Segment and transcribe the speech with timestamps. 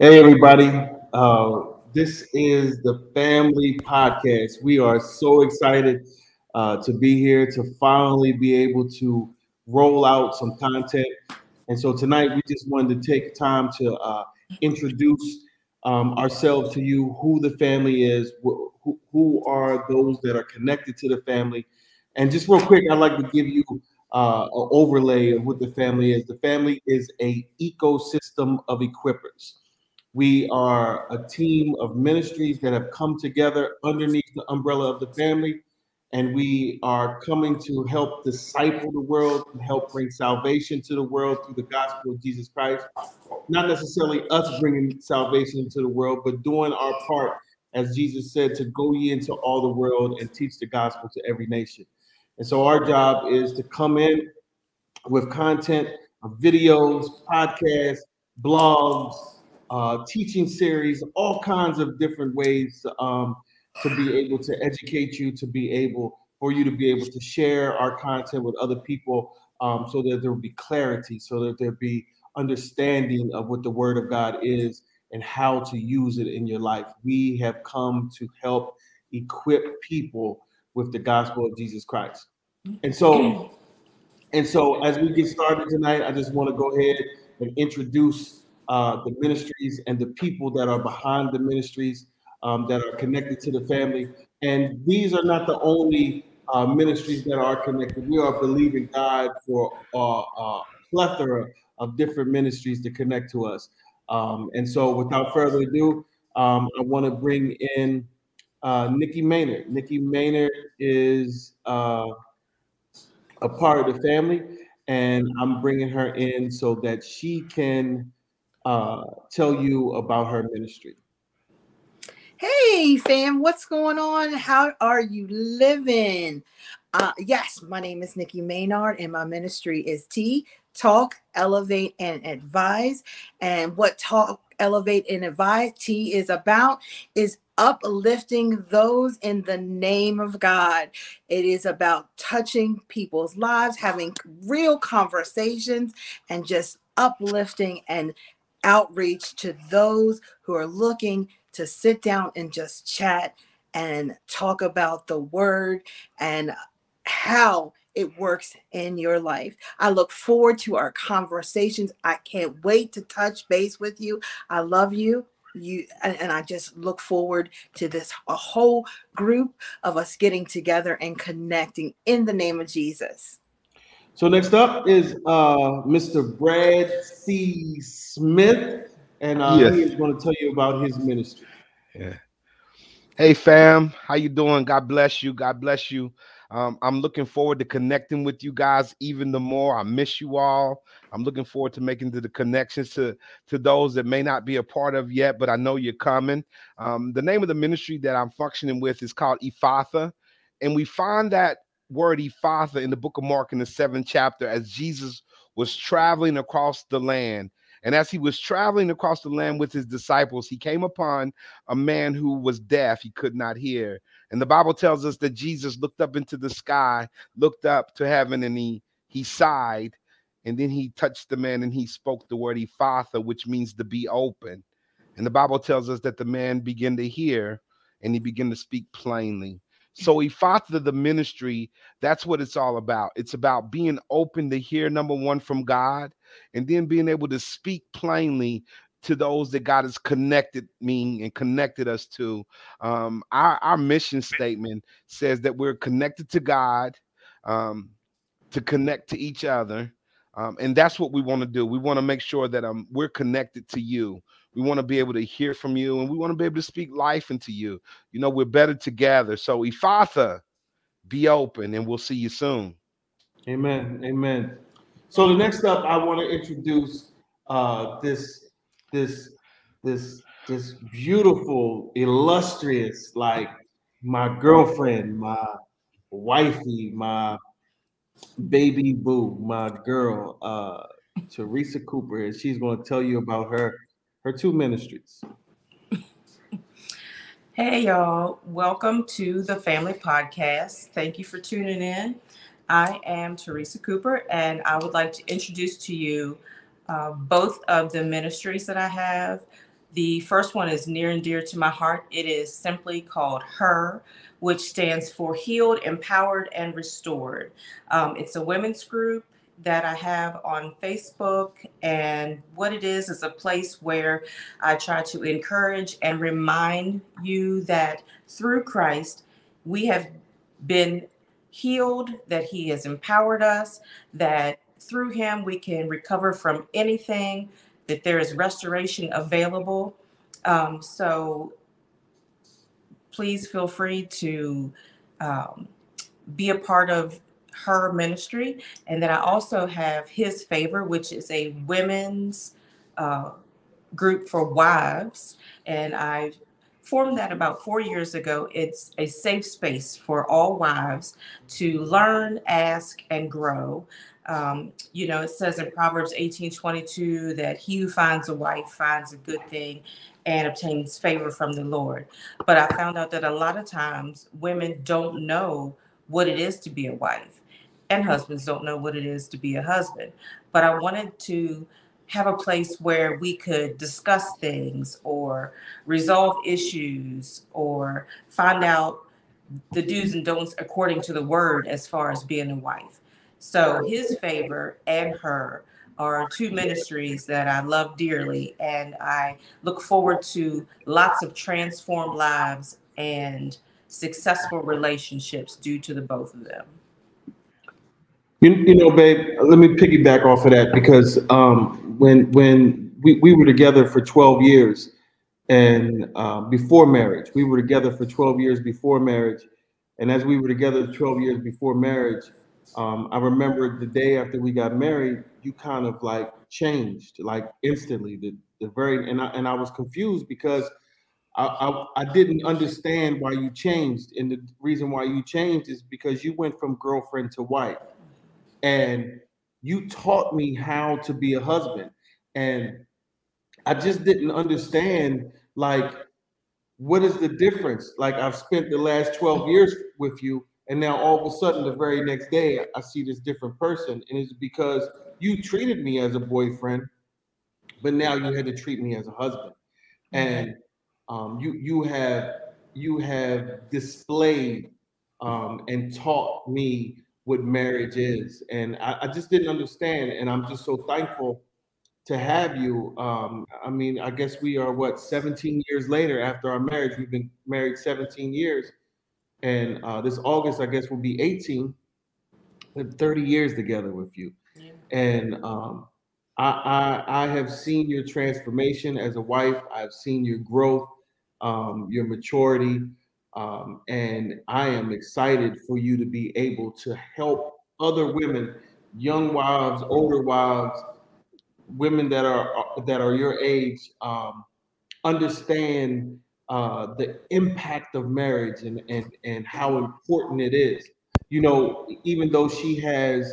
[0.00, 0.88] Hey, everybody.
[1.12, 1.60] Uh,
[1.92, 4.54] this is the Family Podcast.
[4.62, 6.08] We are so excited
[6.54, 9.32] uh, to be here to finally be able to
[9.68, 11.06] roll out some content.
[11.68, 14.24] And so tonight, we just wanted to take time to uh,
[14.62, 15.46] introduce
[15.84, 18.32] um, ourselves to you, who the family is,
[18.82, 21.66] who, are those that are connected to the family.
[22.16, 23.64] And just real quick, I'd like to give you
[24.12, 26.26] uh, an overlay of what the family is.
[26.26, 29.54] The family is a ecosystem of equippers.
[30.12, 35.06] We are a team of ministries that have come together underneath the umbrella of the
[35.14, 35.62] family,
[36.12, 41.02] and we are coming to help disciple the world and help bring salvation to the
[41.02, 42.88] world through the gospel of Jesus Christ.
[43.48, 47.36] Not necessarily us bringing salvation into the world, but doing our part,
[47.74, 51.22] as Jesus said, to go ye into all the world and teach the gospel to
[51.28, 51.86] every nation.
[52.38, 54.30] And so our job is to come in
[55.08, 55.88] with content,
[56.40, 58.00] videos, podcasts,
[58.42, 59.14] blogs,
[59.70, 63.36] uh, teaching series, all kinds of different ways um,
[63.82, 67.20] to be able to educate you, to be able for you to be able to
[67.20, 71.58] share our content with other people, um, so that there will be clarity, so that
[71.58, 76.18] there will be understanding of what the Word of God is and how to use
[76.18, 76.86] it in your life.
[77.04, 78.76] We have come to help
[79.12, 82.26] equip people with the gospel of Jesus Christ,
[82.82, 83.56] and so.
[84.32, 87.02] And so, as we get started tonight, I just want to go ahead
[87.40, 92.06] and introduce uh, the ministries and the people that are behind the ministries
[92.44, 94.08] um, that are connected to the family.
[94.42, 98.08] And these are not the only uh, ministries that are connected.
[98.08, 103.70] We are believing God for a, a plethora of different ministries to connect to us.
[104.10, 106.04] Um, and so, without further ado,
[106.36, 108.06] um, I want to bring in
[108.62, 109.70] uh, Nikki Maynard.
[109.70, 112.06] Nikki Maynard is uh,
[113.40, 114.42] a part of the family,
[114.88, 118.12] and I'm bringing her in so that she can
[118.64, 120.96] uh, tell you about her ministry.
[122.36, 124.32] Hey, fam, what's going on?
[124.32, 126.42] How are you living?
[126.92, 132.24] Uh, yes, my name is Nikki Maynard, and my ministry is T Talk, Elevate, and
[132.26, 133.02] Advise.
[133.40, 136.80] And what Talk, Elevate, and Advise T is about
[137.14, 140.90] is uplifting those in the name of God.
[141.28, 144.14] It is about touching people's lives, having
[144.46, 145.92] real conversations,
[146.30, 148.14] and just uplifting and
[148.64, 153.34] outreach to those who are looking to sit down and just chat
[153.74, 155.82] and talk about the word
[156.18, 156.52] and
[157.04, 159.56] how it works in your life.
[159.78, 161.92] I look forward to our conversations.
[162.04, 164.20] I can't wait to touch base with you.
[164.48, 165.26] I love you.
[165.54, 168.86] You and, and I just look forward to this a whole
[169.16, 169.52] group
[169.82, 173.40] of us getting together and connecting in the name of Jesus.
[174.14, 176.38] So next up is uh, Mr.
[176.38, 177.80] Brad C.
[177.80, 178.90] Smith,
[179.20, 179.74] and uh, yes.
[179.74, 181.46] he is going to tell you about his ministry.
[181.94, 182.14] Yeah.
[183.16, 184.64] Hey fam, how you doing?
[184.64, 185.34] God bless you.
[185.34, 186.12] God bless you.
[186.50, 189.78] Um, I'm looking forward to connecting with you guys even the more.
[189.78, 190.82] I miss you all.
[191.12, 193.16] I'm looking forward to making the, connections to
[193.48, 196.44] to those that may not be a part of yet, but I know you're coming.
[196.78, 200.12] Um, the name of the ministry that I'm functioning with is called Ephphatha,
[200.62, 201.58] and we find that
[201.90, 205.22] word Ephphatha in the book of Mark in the seventh chapter as Jesus
[205.56, 207.50] was traveling across the land.
[207.82, 211.32] And as he was traveling across the land with his disciples, he came upon
[211.68, 214.00] a man who was deaf, he could not hear.
[214.30, 218.06] And the Bible tells us that Jesus looked up into the sky, looked up to
[218.06, 219.94] heaven, and he he sighed,
[220.44, 223.84] and then he touched the man and he spoke the word Ephphatha, which means to
[223.84, 224.62] be open.
[225.16, 227.60] And the Bible tells us that the man began to hear
[228.02, 229.60] and he began to speak plainly.
[229.94, 231.70] So Ephphatha the ministry,
[232.00, 233.10] that's what it's all about.
[233.16, 236.14] It's about being open to hear number one from God,
[236.54, 238.64] and then being able to speak plainly
[239.02, 242.44] to those that God has connected me and connected us to.
[242.80, 246.96] Um, our, our mission statement says that we're connected to God,
[247.44, 247.90] um,
[248.50, 249.92] to connect to each other.
[250.34, 251.66] Um, and that's what we want to do.
[251.66, 254.20] We want to make sure that um, we're connected to you.
[254.54, 256.56] We want to be able to hear from you and we want to be able
[256.56, 257.80] to speak life into you.
[258.12, 259.36] You know, we're better together.
[259.36, 260.40] So, Ephphatha,
[261.08, 262.74] be open and we'll see you soon.
[263.48, 264.02] Amen.
[264.04, 264.58] Amen.
[265.08, 267.12] So, the next up, I want to introduce
[267.48, 268.49] uh, this,
[268.92, 269.30] this,
[269.84, 273.48] this, this beautiful, illustrious, like
[274.02, 275.44] my girlfriend, my
[276.10, 277.36] wifey, my
[278.48, 280.86] baby boo, my girl, uh,
[281.30, 283.76] Teresa Cooper, and she's going to tell you about her
[284.22, 285.22] her two ministries.
[287.52, 288.40] Hey, y'all.
[288.46, 290.88] Welcome to the Family Podcast.
[290.94, 292.16] Thank you for tuning in.
[292.68, 296.38] I am Teresa Cooper, and I would like to introduce to you
[296.90, 299.46] uh, both of the ministries that I have.
[299.92, 302.04] The first one is near and dear to my heart.
[302.10, 304.02] It is simply called Her,
[304.40, 307.52] which stands for Healed, Empowered, and Restored.
[307.92, 309.24] Um, it's a women's group
[309.62, 311.52] that I have on Facebook.
[311.82, 314.24] And what it is is a place where
[314.60, 319.24] I try to encourage and remind you that through Christ,
[319.64, 320.08] we have
[320.66, 321.06] been
[321.50, 323.80] healed, that He has empowered us,
[324.14, 327.48] that through Him we can recover from anything,
[327.86, 329.94] that there is restoration available.
[330.44, 331.52] Um, so
[333.12, 334.72] please feel free to
[335.20, 335.68] um,
[336.36, 337.20] be a part of
[337.52, 338.62] her ministry.
[338.86, 342.54] And then I also have His Favor, which is a women's
[342.96, 343.32] uh,
[343.94, 345.36] group for wives.
[345.66, 346.32] And I
[346.82, 348.48] formed that about four years ago.
[348.52, 351.16] It's a safe space for all wives
[351.48, 353.86] to learn, ask, and grow.
[354.30, 358.66] Um, you know, it says in Proverbs 18 22 that he who finds a wife
[358.66, 359.82] finds a good thing
[360.24, 362.06] and obtains favor from the Lord.
[362.46, 365.74] But I found out that a lot of times women don't know
[366.06, 367.40] what it is to be a wife
[367.90, 370.12] and husbands don't know what it is to be a husband.
[370.52, 371.66] But I wanted to
[372.06, 375.54] have a place where we could discuss things or
[375.86, 379.00] resolve issues or find out
[379.72, 382.99] the do's and don'ts according to the word as far as being a wife.
[383.40, 385.64] So his favor and her
[385.98, 392.16] are two ministries that I love dearly and I look forward to lots of transformed
[392.16, 393.56] lives and
[393.88, 396.64] successful relationships due to the both of them.
[398.40, 403.18] You, you know, babe, let me piggyback off of that because um, when when we,
[403.20, 404.90] we were together for 12 years
[405.48, 409.42] and uh, before marriage, we were together for 12 years before marriage.
[409.98, 412.24] And as we were together 12 years before marriage,
[412.76, 417.48] um, I remember the day after we got married, you kind of like changed like
[417.62, 418.16] instantly.
[418.16, 420.70] The, the very and I, and I was confused because
[421.36, 424.16] I, I, I didn't understand why you changed.
[424.16, 427.78] And the reason why you changed is because you went from girlfriend to wife
[428.62, 429.20] and
[429.62, 431.90] you taught me how to be a husband
[432.34, 432.78] and
[433.66, 435.92] i just didn't understand like
[436.78, 440.96] what is the difference like i've spent the last 12 years with you and now
[440.96, 444.32] all of a sudden the very next day i see this different person and it's
[444.32, 444.88] because
[445.18, 446.82] you treated me as a boyfriend
[447.82, 449.52] but now you had to treat me as a husband
[450.12, 450.54] and
[451.08, 452.34] um, you you have
[452.74, 454.70] you have displayed
[455.20, 458.42] um, and taught me what marriage is.
[458.50, 460.12] And I, I, just didn't understand.
[460.12, 461.42] And I'm just so thankful
[462.06, 462.94] to have you.
[462.98, 466.98] Um, I mean, I guess we are what 17 years later after our marriage.
[466.98, 468.72] We've been married 17 years.
[469.42, 471.74] And uh, this August, I guess, will be 18.
[472.76, 474.32] 30 years together with you.
[474.56, 474.72] Yeah.
[474.90, 475.88] And um,
[476.38, 479.60] I, I, I have seen your transformation as a wife.
[479.74, 480.88] I've seen your growth,
[481.40, 482.82] um, your maturity.
[483.36, 488.54] Um, and I am excited for you to be able to help other women,
[488.96, 490.80] young wives, older wives,
[491.68, 492.50] women that are
[492.86, 494.44] that are your age, um,
[495.04, 496.18] understand
[496.50, 500.88] uh, the impact of marriage and, and and how important it is.
[501.30, 503.32] You know, even though she has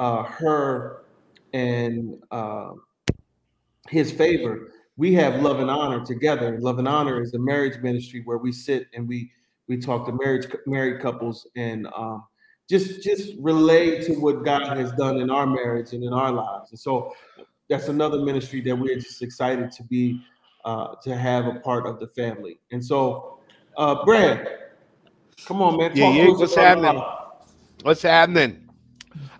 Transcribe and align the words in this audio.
uh, 0.00 0.24
her 0.24 1.04
and 1.54 2.20
uh, 2.32 2.70
his 3.88 4.10
favor, 4.10 4.72
we 4.96 5.14
have 5.14 5.40
love 5.40 5.60
and 5.60 5.70
honor 5.70 6.04
together. 6.04 6.58
Love 6.58 6.80
and 6.80 6.88
honor 6.88 7.22
is 7.22 7.30
the 7.30 7.38
marriage 7.38 7.80
ministry 7.80 8.22
where 8.24 8.38
we 8.38 8.50
sit 8.50 8.88
and 8.92 9.08
we 9.08 9.30
we 9.68 9.78
talk 9.78 10.04
to 10.06 10.12
marriage 10.12 10.46
married 10.66 11.00
couples 11.00 11.46
and 11.54 11.86
um, 11.96 12.24
just 12.68 13.02
just 13.04 13.34
relate 13.38 14.04
to 14.06 14.14
what 14.14 14.44
God 14.44 14.76
has 14.76 14.90
done 14.92 15.20
in 15.20 15.30
our 15.30 15.46
marriage 15.46 15.92
and 15.92 16.02
in 16.02 16.12
our 16.12 16.32
lives. 16.32 16.72
And 16.72 16.80
so 16.80 17.14
that's 17.70 17.86
another 17.86 18.18
ministry 18.18 18.60
that 18.62 18.74
we're 18.74 18.96
just 18.96 19.22
excited 19.22 19.70
to 19.72 19.84
be 19.84 20.20
uh, 20.64 20.94
to 21.02 21.16
have 21.16 21.46
a 21.46 21.60
part 21.60 21.86
of 21.86 22.00
the 22.00 22.06
family. 22.08 22.60
And 22.72 22.84
so, 22.84 23.40
uh, 23.76 24.04
Brad, 24.04 24.46
come 25.46 25.62
on, 25.62 25.76
man. 25.78 25.92
yeah, 25.94 26.10
yeah. 26.10 26.28
What's 26.28 26.54
happening? 26.54 27.02
What's 27.82 28.02
happening? 28.02 28.68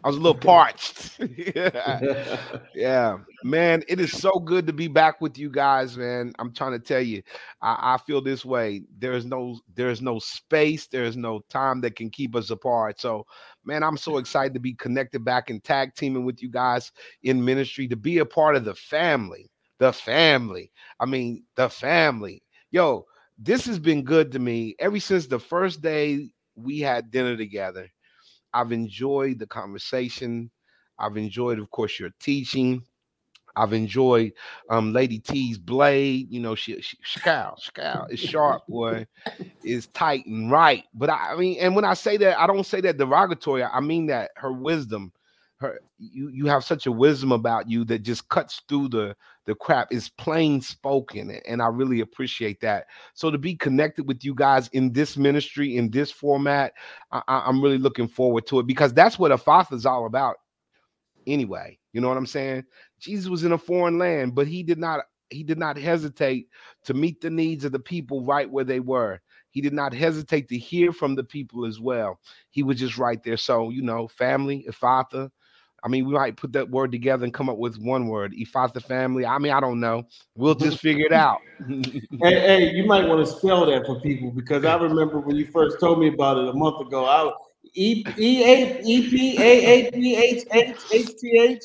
I 0.04 0.08
was 0.08 0.16
a 0.16 0.20
little 0.20 0.40
parched. 0.40 1.18
yeah. 1.36 2.36
yeah, 2.74 3.18
man, 3.42 3.82
it 3.88 3.98
is 4.00 4.12
so 4.12 4.38
good 4.38 4.66
to 4.66 4.72
be 4.72 4.86
back 4.86 5.20
with 5.20 5.36
you 5.36 5.50
guys, 5.50 5.96
man. 5.96 6.32
I'm 6.38 6.52
trying 6.52 6.72
to 6.72 6.78
tell 6.78 7.00
you, 7.00 7.22
I, 7.60 7.94
I 7.94 7.98
feel 7.98 8.20
this 8.20 8.44
way. 8.44 8.82
There's 8.98 9.26
no, 9.26 9.58
there's 9.74 10.00
no 10.00 10.18
space, 10.18 10.86
there's 10.86 11.16
no 11.16 11.40
time 11.50 11.80
that 11.80 11.96
can 11.96 12.10
keep 12.10 12.36
us 12.36 12.50
apart. 12.50 13.00
So, 13.00 13.26
man, 13.64 13.82
I'm 13.82 13.96
so 13.96 14.18
excited 14.18 14.54
to 14.54 14.60
be 14.60 14.74
connected 14.74 15.24
back 15.24 15.50
and 15.50 15.62
tag 15.62 15.94
teaming 15.94 16.24
with 16.24 16.42
you 16.42 16.48
guys 16.48 16.92
in 17.24 17.44
ministry 17.44 17.88
to 17.88 17.96
be 17.96 18.18
a 18.18 18.26
part 18.26 18.54
of 18.56 18.64
the 18.64 18.74
family. 18.74 19.50
The 19.78 19.92
family. 19.92 20.72
I 21.00 21.06
mean, 21.06 21.44
the 21.56 21.68
family. 21.68 22.42
Yo, 22.70 23.06
this 23.38 23.66
has 23.66 23.78
been 23.78 24.02
good 24.04 24.32
to 24.32 24.38
me 24.38 24.74
ever 24.78 25.00
since 25.00 25.26
the 25.26 25.38
first 25.38 25.80
day 25.82 26.30
we 26.56 26.80
had 26.80 27.10
dinner 27.10 27.36
together 27.36 27.88
I've 28.52 28.72
enjoyed 28.72 29.38
the 29.38 29.46
conversation. 29.46 30.50
I've 30.98 31.16
enjoyed, 31.16 31.58
of 31.58 31.70
course, 31.70 31.98
your 32.00 32.10
teaching. 32.20 32.82
I've 33.56 33.72
enjoyed 33.72 34.32
um, 34.70 34.92
Lady 34.92 35.18
T's 35.18 35.58
blade. 35.58 36.28
You 36.30 36.40
know, 36.40 36.54
she, 36.54 36.80
she 36.80 36.96
scowl, 37.04 37.56
scowl 37.58 38.06
is 38.10 38.20
sharp, 38.20 38.66
boy, 38.68 39.06
It's 39.62 39.86
tight 39.88 40.26
and 40.26 40.50
right. 40.50 40.84
But 40.94 41.10
I, 41.10 41.32
I 41.32 41.36
mean, 41.36 41.58
and 41.60 41.74
when 41.74 41.84
I 41.84 41.94
say 41.94 42.16
that, 42.18 42.38
I 42.38 42.46
don't 42.46 42.66
say 42.66 42.80
that 42.82 42.98
derogatory. 42.98 43.64
I 43.64 43.80
mean 43.80 44.06
that 44.06 44.30
her 44.36 44.52
wisdom, 44.52 45.12
her 45.58 45.80
you 45.98 46.28
you 46.28 46.46
have 46.46 46.64
such 46.64 46.86
a 46.86 46.92
wisdom 46.92 47.32
about 47.32 47.68
you 47.68 47.84
that 47.84 48.00
just 48.00 48.28
cuts 48.28 48.62
through 48.68 48.88
the 48.88 49.14
the 49.46 49.54
crap 49.54 49.92
is 49.92 50.08
plain 50.10 50.60
spoken 50.60 51.30
and 51.46 51.60
i 51.60 51.66
really 51.66 52.00
appreciate 52.00 52.60
that. 52.60 52.86
So 53.14 53.30
to 53.30 53.38
be 53.38 53.56
connected 53.56 54.06
with 54.06 54.24
you 54.24 54.34
guys 54.34 54.68
in 54.68 54.92
this 54.92 55.16
ministry 55.16 55.76
in 55.76 55.90
this 55.90 56.10
format 56.10 56.72
I, 57.10 57.22
am 57.46 57.62
really 57.62 57.78
looking 57.78 58.08
forward 58.08 58.46
to 58.48 58.60
it 58.60 58.66
because 58.66 58.92
that's 58.92 59.18
what 59.18 59.32
Ephphatha 59.32 59.72
is 59.74 59.86
all 59.86 60.06
about 60.06 60.36
anyway 61.26 61.78
you 61.92 62.00
know 62.00 62.08
what 62.08 62.16
i'm 62.16 62.26
saying? 62.26 62.64
Jesus 63.00 63.28
was 63.28 63.44
in 63.44 63.52
a 63.52 63.58
foreign 63.58 63.98
land 63.98 64.34
but 64.34 64.46
he 64.46 64.62
did 64.62 64.78
not 64.78 65.00
he 65.30 65.42
did 65.42 65.58
not 65.58 65.76
hesitate 65.76 66.48
to 66.84 66.94
meet 66.94 67.20
the 67.20 67.30
needs 67.30 67.64
of 67.64 67.72
the 67.72 67.78
people 67.78 68.24
right 68.24 68.50
where 68.50 68.64
they 68.64 68.80
were. 68.80 69.20
He 69.50 69.60
did 69.60 69.74
not 69.74 69.92
hesitate 69.92 70.48
to 70.48 70.56
hear 70.56 70.90
from 70.92 71.14
the 71.14 71.24
people 71.24 71.66
as 71.66 71.80
well. 71.80 72.18
He 72.50 72.62
was 72.62 72.78
just 72.78 72.96
right 72.96 73.22
there. 73.22 73.36
So 73.36 73.70
you 73.70 73.82
know 73.82 74.06
family 74.08 74.64
Ephphatha 74.68 75.30
I 75.84 75.88
mean, 75.88 76.06
we 76.06 76.12
might 76.12 76.36
put 76.36 76.52
that 76.54 76.68
word 76.68 76.90
together 76.90 77.24
and 77.24 77.32
come 77.32 77.48
up 77.48 77.56
with 77.56 77.78
one 77.78 78.08
word, 78.08 78.32
Ephphatha 78.32 78.82
family. 78.82 79.24
I 79.24 79.38
mean, 79.38 79.52
I 79.52 79.60
don't 79.60 79.78
know. 79.78 80.04
We'll 80.34 80.56
just 80.56 80.80
figure 80.80 81.06
it 81.06 81.12
out. 81.12 81.40
hey, 81.68 82.02
hey, 82.20 82.72
you 82.72 82.84
might 82.84 83.06
want 83.06 83.24
to 83.24 83.32
spell 83.32 83.66
that 83.66 83.86
for 83.86 84.00
people 84.00 84.30
because 84.30 84.64
I 84.64 84.76
remember 84.76 85.20
when 85.20 85.36
you 85.36 85.46
first 85.46 85.78
told 85.78 86.00
me 86.00 86.08
about 86.08 86.38
it 86.38 86.48
a 86.48 86.52
month 86.52 86.80
ago. 86.86 87.04
I 87.04 87.30
E 87.74 88.04
E 88.18 88.44
A 88.44 88.80
E 88.82 89.10
P 89.10 89.36
A 89.38 89.86
A 89.86 89.90
P 89.92 90.16
H 90.16 90.44
H 90.52 90.76
H 90.92 91.08
T 91.20 91.38
H. 91.38 91.62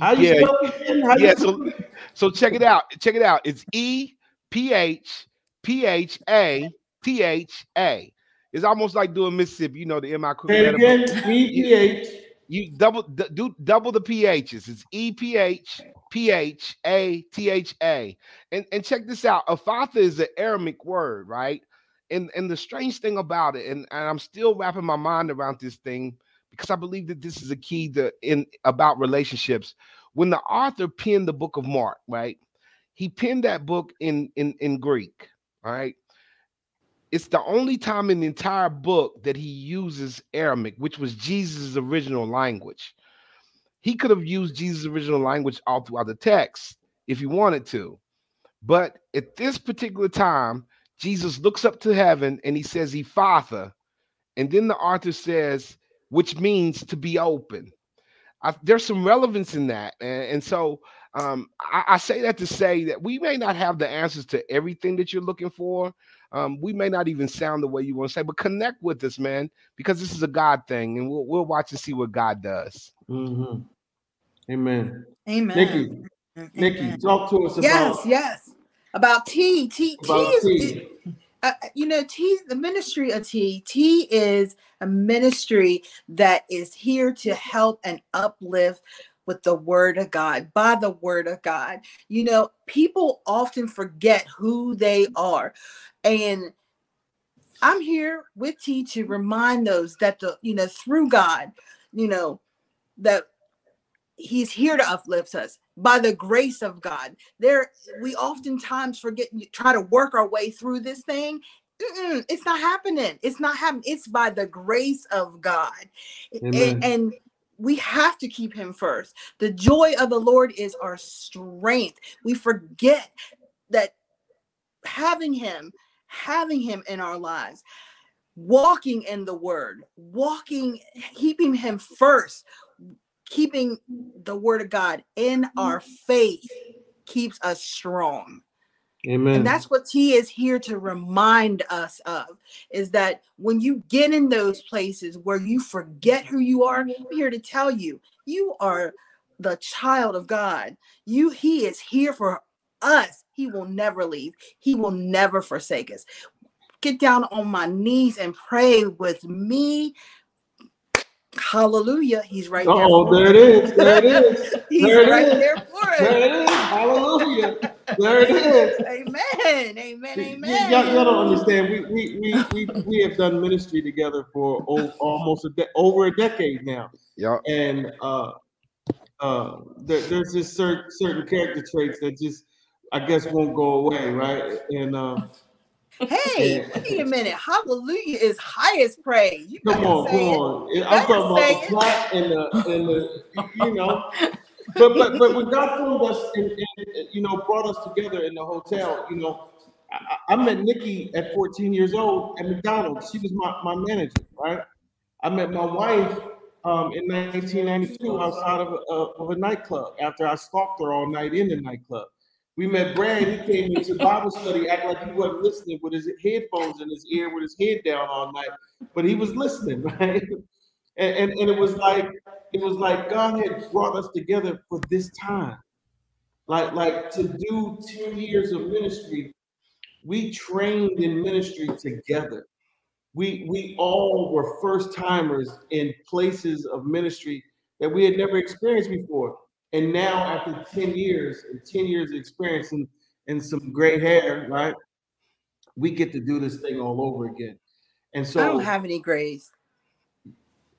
How 0.00 0.12
you 0.12 0.28
yeah. 0.28 0.40
spell 0.40 0.58
it? 0.62 1.04
How 1.04 1.16
yeah, 1.16 1.34
so, 1.34 1.72
so 2.12 2.30
check 2.30 2.52
it 2.52 2.62
out. 2.62 2.84
Check 3.00 3.14
it 3.14 3.22
out. 3.22 3.40
It's 3.44 3.64
E 3.72 4.14
P 4.50 4.72
H 4.72 5.26
P 5.62 5.86
H 5.86 6.18
A 6.28 6.68
T 7.02 7.22
H 7.22 7.66
A. 7.78 8.12
It's 8.52 8.64
almost 8.64 8.94
like 8.94 9.14
doing 9.14 9.36
Mississippi. 9.36 9.80
You 9.80 9.86
know 9.86 10.00
the 10.00 10.12
M 10.12 10.24
I. 10.24 10.34
Again, 10.48 11.08
E 11.30 11.48
P 11.48 11.72
H 11.72 12.23
you 12.48 12.72
double 12.76 13.02
do 13.02 13.54
double 13.64 13.92
the 13.92 14.00
ph's. 14.00 14.68
It's 14.68 14.84
E 14.92 15.12
P 15.12 15.36
H 15.36 15.82
P 16.10 16.30
H 16.30 16.76
A 16.86 17.22
T 17.32 17.50
H 17.50 17.74
A. 17.82 18.16
And 18.52 18.66
and 18.72 18.84
check 18.84 19.06
this 19.06 19.24
out. 19.24 19.46
Ephphatha 19.48 19.96
is 19.96 20.20
an 20.20 20.28
Aramaic 20.38 20.84
word, 20.84 21.28
right? 21.28 21.62
And 22.10 22.30
and 22.36 22.50
the 22.50 22.56
strange 22.56 23.00
thing 23.00 23.18
about 23.18 23.56
it, 23.56 23.66
and, 23.66 23.86
and 23.90 24.08
I'm 24.08 24.18
still 24.20 24.54
wrapping 24.56 24.84
my 24.84 24.96
mind 24.96 25.30
around 25.30 25.58
this 25.60 25.76
thing 25.76 26.16
because 26.50 26.70
I 26.70 26.76
believe 26.76 27.08
that 27.08 27.22
this 27.22 27.42
is 27.42 27.50
a 27.50 27.56
key 27.56 27.90
to 27.94 28.12
in 28.22 28.46
about 28.64 28.98
relationships. 29.00 29.74
When 30.14 30.30
the 30.30 30.40
author 30.40 30.88
penned 30.88 31.28
the 31.28 31.34
book 31.34 31.56
of 31.56 31.66
Mark, 31.66 31.98
right? 32.08 32.38
He 32.94 33.08
penned 33.10 33.44
that 33.44 33.66
book 33.66 33.92
in 34.00 34.30
in 34.36 34.54
in 34.60 34.80
Greek, 34.80 35.28
all 35.64 35.72
right? 35.72 35.96
It's 37.14 37.28
the 37.28 37.44
only 37.44 37.78
time 37.78 38.10
in 38.10 38.18
the 38.18 38.26
entire 38.26 38.68
book 38.68 39.22
that 39.22 39.36
he 39.36 39.48
uses 39.48 40.20
Aramaic, 40.32 40.74
which 40.78 40.98
was 40.98 41.14
Jesus' 41.14 41.76
original 41.76 42.26
language. 42.26 42.92
He 43.82 43.94
could 43.94 44.10
have 44.10 44.26
used 44.26 44.56
Jesus' 44.56 44.86
original 44.86 45.20
language 45.20 45.60
all 45.64 45.82
throughout 45.82 46.08
the 46.08 46.16
text 46.16 46.76
if 47.06 47.20
he 47.20 47.26
wanted 47.26 47.66
to. 47.66 48.00
But 48.64 48.98
at 49.14 49.36
this 49.36 49.58
particular 49.58 50.08
time, 50.08 50.66
Jesus 50.98 51.38
looks 51.38 51.64
up 51.64 51.78
to 51.82 51.94
heaven 51.94 52.40
and 52.42 52.56
he 52.56 52.64
says, 52.64 52.96
Ephphatha. 52.96 53.70
And 54.36 54.50
then 54.50 54.66
the 54.66 54.74
author 54.74 55.12
says, 55.12 55.76
which 56.08 56.40
means 56.40 56.84
to 56.84 56.96
be 56.96 57.20
open. 57.20 57.70
I, 58.42 58.56
there's 58.64 58.84
some 58.84 59.06
relevance 59.06 59.54
in 59.54 59.68
that. 59.68 59.94
And, 60.00 60.22
and 60.32 60.42
so 60.42 60.80
um, 61.14 61.46
I, 61.60 61.84
I, 61.90 61.96
say 61.98 62.22
that 62.22 62.38
to 62.38 62.46
say 62.46 62.82
that 62.84 63.00
we 63.00 63.20
may 63.20 63.36
not 63.36 63.54
have 63.54 63.78
the 63.78 63.88
answers 63.88 64.26
to 64.26 64.50
everything 64.50 64.96
that 64.96 65.12
you're 65.12 65.22
looking 65.22 65.50
for, 65.50 65.94
um, 66.34 66.60
we 66.60 66.72
may 66.72 66.88
not 66.88 67.06
even 67.06 67.28
sound 67.28 67.62
the 67.62 67.68
way 67.68 67.82
you 67.82 67.94
want 67.94 68.10
to 68.10 68.12
say, 68.12 68.22
but 68.22 68.36
connect 68.36 68.82
with 68.82 69.02
us, 69.04 69.20
man, 69.20 69.48
because 69.76 70.00
this 70.00 70.12
is 70.12 70.22
a 70.24 70.28
God 70.28 70.62
thing, 70.66 70.98
and 70.98 71.08
we'll 71.08 71.24
we'll 71.24 71.46
watch 71.46 71.70
and 71.70 71.78
see 71.78 71.94
what 71.94 72.10
God 72.10 72.42
does. 72.42 72.92
Mm-hmm. 73.08 73.62
Amen. 74.50 75.06
Amen. 75.28 75.56
Nikki, 75.56 75.90
Amen. 76.36 76.50
Nikki, 76.54 76.96
talk 76.98 77.30
to 77.30 77.46
us 77.46 77.56
yes, 77.62 77.94
about 77.94 78.06
yes, 78.06 78.50
about 78.94 79.26
T. 79.26 79.68
T. 79.68 79.96
About 80.02 80.26
T 80.42 80.48
is. 80.48 80.72
T. 80.72 80.88
Uh, 81.44 81.52
you 81.74 81.84
know, 81.84 82.02
T, 82.08 82.38
the 82.48 82.56
ministry 82.56 83.10
of 83.10 83.28
T, 83.28 83.62
T 83.68 84.08
is 84.10 84.56
a 84.80 84.86
ministry 84.86 85.82
that 86.08 86.44
is 86.50 86.72
here 86.72 87.12
to 87.12 87.34
help 87.34 87.80
and 87.84 88.00
uplift 88.14 88.80
with 89.26 89.42
the 89.42 89.54
word 89.54 89.98
of 89.98 90.10
God, 90.10 90.50
by 90.54 90.74
the 90.74 90.90
word 90.90 91.26
of 91.26 91.42
God. 91.42 91.80
You 92.08 92.24
know, 92.24 92.50
people 92.66 93.22
often 93.26 93.68
forget 93.68 94.26
who 94.36 94.74
they 94.74 95.06
are. 95.16 95.54
And 96.02 96.52
I'm 97.62 97.80
here 97.80 98.24
with 98.36 98.60
T 98.60 98.84
to 98.84 99.06
remind 99.06 99.66
those 99.66 99.96
that 99.96 100.20
the, 100.20 100.36
you 100.42 100.54
know, 100.54 100.66
through 100.66 101.08
God, 101.08 101.52
you 101.92 102.08
know, 102.08 102.40
that 102.98 103.24
he's 104.16 104.52
here 104.52 104.76
to 104.76 104.88
uplift 104.88 105.34
us 105.34 105.58
by 105.76 105.98
the 105.98 106.14
grace 106.14 106.62
of 106.62 106.80
God. 106.80 107.16
There, 107.40 107.70
we 108.00 108.14
oftentimes 108.14 108.98
forget, 108.98 109.28
try 109.52 109.72
to 109.72 109.80
work 109.80 110.14
our 110.14 110.28
way 110.28 110.50
through 110.50 110.80
this 110.80 111.02
thing. 111.02 111.40
Mm-mm, 111.82 112.24
it's 112.28 112.44
not 112.44 112.60
happening. 112.60 113.18
It's 113.22 113.40
not 113.40 113.56
happening. 113.56 113.82
It's 113.86 114.06
by 114.06 114.30
the 114.30 114.46
grace 114.46 115.06
of 115.10 115.40
God. 115.40 115.72
And, 116.32 116.84
and 116.84 117.14
we 117.58 117.76
have 117.76 118.18
to 118.18 118.28
keep 118.28 118.54
him 118.54 118.72
first. 118.72 119.14
The 119.38 119.50
joy 119.52 119.94
of 119.98 120.10
the 120.10 120.20
Lord 120.20 120.52
is 120.56 120.76
our 120.82 120.96
strength. 120.96 121.98
We 122.24 122.34
forget 122.34 123.10
that 123.70 123.94
having 124.84 125.32
him 125.32 125.72
having 126.14 126.60
him 126.60 126.82
in 126.88 127.00
our 127.00 127.18
lives, 127.18 127.62
walking 128.36 129.02
in 129.02 129.24
the 129.24 129.34
word, 129.34 129.82
walking, 129.96 130.80
keeping 131.14 131.54
him 131.54 131.78
first, 131.78 132.46
keeping 133.28 133.78
the 134.22 134.36
word 134.36 134.60
of 134.60 134.70
God 134.70 135.02
in 135.16 135.46
our 135.56 135.80
faith 135.80 136.46
keeps 137.06 137.38
us 137.42 137.62
strong. 137.62 138.40
Amen. 139.08 139.36
And 139.36 139.46
that's 139.46 139.70
what 139.70 139.86
he 139.90 140.14
is 140.14 140.28
here 140.28 140.58
to 140.60 140.78
remind 140.78 141.62
us 141.70 142.00
of 142.06 142.26
is 142.70 142.90
that 142.92 143.22
when 143.36 143.60
you 143.60 143.82
get 143.88 144.12
in 144.12 144.28
those 144.28 144.62
places 144.62 145.18
where 145.18 145.36
you 145.36 145.60
forget 145.60 146.24
who 146.24 146.38
you 146.38 146.64
are, 146.64 146.80
I'm 146.80 146.92
here 147.10 147.30
to 147.30 147.38
tell 147.38 147.70
you, 147.70 148.00
you 148.24 148.54
are 148.60 148.94
the 149.38 149.56
child 149.56 150.16
of 150.16 150.26
God. 150.26 150.76
You 151.04 151.30
he 151.30 151.66
is 151.66 151.78
here 151.78 152.12
for 152.12 152.40
us, 152.84 153.24
He 153.32 153.46
will 153.46 153.64
never 153.64 154.04
leave. 154.04 154.34
He 154.58 154.74
will 154.74 154.90
never 154.90 155.42
forsake 155.42 155.90
us. 155.90 156.04
Get 156.80 157.00
down 157.00 157.24
on 157.24 157.48
my 157.48 157.66
knees 157.66 158.18
and 158.18 158.34
pray 158.34 158.84
with 158.84 159.24
me. 159.24 159.94
Hallelujah. 161.36 162.22
He's 162.22 162.48
right 162.48 162.66
there. 162.66 162.86
Oh, 162.86 163.12
there 163.12 163.30
it 163.30 163.36
is. 163.36 163.72
There 163.72 163.98
it 163.98 164.04
is. 164.04 164.54
He's 164.68 164.82
there 164.82 165.10
right 165.10 165.26
is. 165.26 165.38
there 165.38 165.56
for 165.56 165.90
us. 165.90 165.98
There 165.98 166.18
it 166.18 166.32
is. 166.32 166.50
Hallelujah. 166.50 167.73
There 167.98 168.20
it 168.22 168.30
is. 168.30 168.80
Amen. 168.80 169.78
Amen. 169.78 170.20
Amen. 170.20 170.70
Y'all, 170.70 170.86
y'all 170.86 171.04
don't 171.04 171.26
understand. 171.28 171.70
We, 171.70 171.80
we 171.80 172.18
we 172.20 172.44
we 172.52 172.82
we 172.84 173.02
have 173.02 173.16
done 173.16 173.40
ministry 173.40 173.82
together 173.82 174.26
for 174.32 174.62
almost 174.62 175.44
a 175.44 175.50
de- 175.50 175.68
over 175.74 176.06
a 176.06 176.16
decade 176.16 176.64
now. 176.64 176.90
Yeah. 177.16 177.38
And 177.46 177.92
uh 178.00 178.32
uh 179.20 179.56
there, 179.78 180.00
there's 180.02 180.32
just 180.32 180.56
certain 180.56 180.84
certain 180.88 181.26
character 181.26 181.64
traits 181.70 182.00
that 182.00 182.18
just 182.18 182.44
I 182.92 183.00
guess 183.00 183.26
won't 183.26 183.54
go 183.54 183.86
away, 183.86 184.10
right? 184.10 184.58
And 184.70 184.94
uh, 184.94 185.16
hey, 185.98 186.66
wait 186.74 187.00
a 187.00 187.04
minute, 187.04 187.34
Hallelujah 187.34 188.18
is 188.18 188.38
highest 188.38 189.02
praise. 189.02 189.46
You 189.48 189.60
come 189.60 189.84
on, 189.84 190.06
come 190.06 190.20
on. 190.20 190.84
I'm 190.84 191.06
talking 191.06 191.16
about 191.16 191.62
the 191.62 191.66
plot 191.68 192.14
and 192.14 192.30
the 192.30 192.72
and 192.72 192.88
the 192.88 193.24
you 193.56 193.74
know. 193.74 194.10
But 194.76 194.94
but 194.94 195.18
but 195.18 195.34
when 195.34 195.50
God 195.50 195.78
formed 195.78 196.10
us 196.10 196.30
and, 196.34 196.50
and 196.50 197.08
you 197.12 197.20
know 197.20 197.42
brought 197.46 197.66
us 197.66 197.76
together 197.84 198.22
in 198.24 198.34
the 198.34 198.44
hotel, 198.44 199.06
you 199.10 199.16
know, 199.16 199.50
I, 199.92 200.34
I 200.34 200.36
met 200.36 200.60
Nikki 200.60 201.14
at 201.14 201.34
14 201.34 201.72
years 201.72 201.94
old 201.94 202.38
at 202.40 202.46
McDonald's. 202.46 203.10
She 203.10 203.18
was 203.18 203.32
my, 203.32 203.54
my 203.62 203.74
manager, 203.76 204.22
right? 204.38 204.60
I 205.22 205.28
met 205.30 205.50
my 205.50 205.64
wife 205.64 206.18
um, 206.64 206.92
in 206.94 207.06
1992 207.08 208.20
outside 208.20 208.60
of 208.60 208.72
a, 208.72 208.94
of 209.22 209.30
a 209.30 209.36
nightclub 209.36 209.94
after 210.00 210.26
I 210.26 210.34
stalked 210.34 210.80
her 210.80 210.92
all 210.92 211.10
night 211.10 211.34
in 211.34 211.48
the 211.48 211.56
nightclub. 211.56 212.08
We 212.56 212.66
met 212.68 212.94
Brad. 212.94 213.26
He 213.26 213.52
came 213.52 213.76
into 213.76 213.96
Bible 213.96 214.30
study, 214.30 214.68
act 214.68 214.86
like 214.86 215.04
he 215.04 215.10
wasn't 215.10 215.42
listening 215.42 215.80
with 215.82 215.92
his 215.92 216.08
headphones 216.22 216.80
in 216.80 216.88
his 216.88 217.04
ear, 217.10 217.34
with 217.34 217.42
his 217.42 217.56
head 217.60 217.80
down 217.84 218.06
all 218.08 218.32
night, 218.32 218.48
but 218.94 219.04
he 219.04 219.14
was 219.14 219.34
listening, 219.34 219.82
right? 220.00 220.22
And, 220.96 221.16
and, 221.16 221.32
and 221.38 221.50
it 221.50 221.58
was 221.58 221.76
like 221.76 222.08
it 222.52 222.60
was 222.60 222.76
like 222.76 223.10
God 223.10 223.38
had 223.38 223.70
brought 223.72 223.96
us 223.96 224.08
together 224.14 224.60
for 224.68 224.80
this 224.88 225.10
time, 225.18 225.58
like 226.46 226.72
like 226.72 227.10
to 227.12 227.24
do 227.24 227.78
ten 227.96 228.16
years 228.16 228.52
of 228.52 228.66
ministry. 228.66 229.34
We 230.04 230.30
trained 230.30 231.00
in 231.00 231.22
ministry 231.22 231.68
together. 231.80 232.46
We 233.14 233.46
we 233.48 233.74
all 233.78 234.32
were 234.32 234.60
first 234.60 234.94
timers 234.94 235.50
in 235.70 235.92
places 236.08 236.66
of 236.66 236.86
ministry 236.86 237.42
that 237.80 237.88
we 237.88 238.04
had 238.04 238.16
never 238.16 238.36
experienced 238.36 238.90
before. 238.90 239.36
And 239.74 239.92
now, 239.92 240.22
after 240.24 240.64
10 240.72 240.94
years 240.94 241.44
and 241.50 241.60
10 241.64 241.86
years 241.86 242.10
of 242.10 242.16
experience 242.16 242.70
and, 242.70 242.86
and 243.26 243.44
some 243.44 243.72
gray 243.72 243.98
hair, 243.98 244.46
right? 244.48 244.74
We 245.74 245.90
get 245.90 246.12
to 246.12 246.20
do 246.20 246.38
this 246.38 246.60
thing 246.60 246.78
all 246.78 247.02
over 247.02 247.26
again. 247.26 247.58
And 248.14 248.24
so 248.24 248.40
I 248.40 248.46
don't 248.46 248.62
have 248.62 248.84
any 248.84 249.00
grays. 249.00 249.50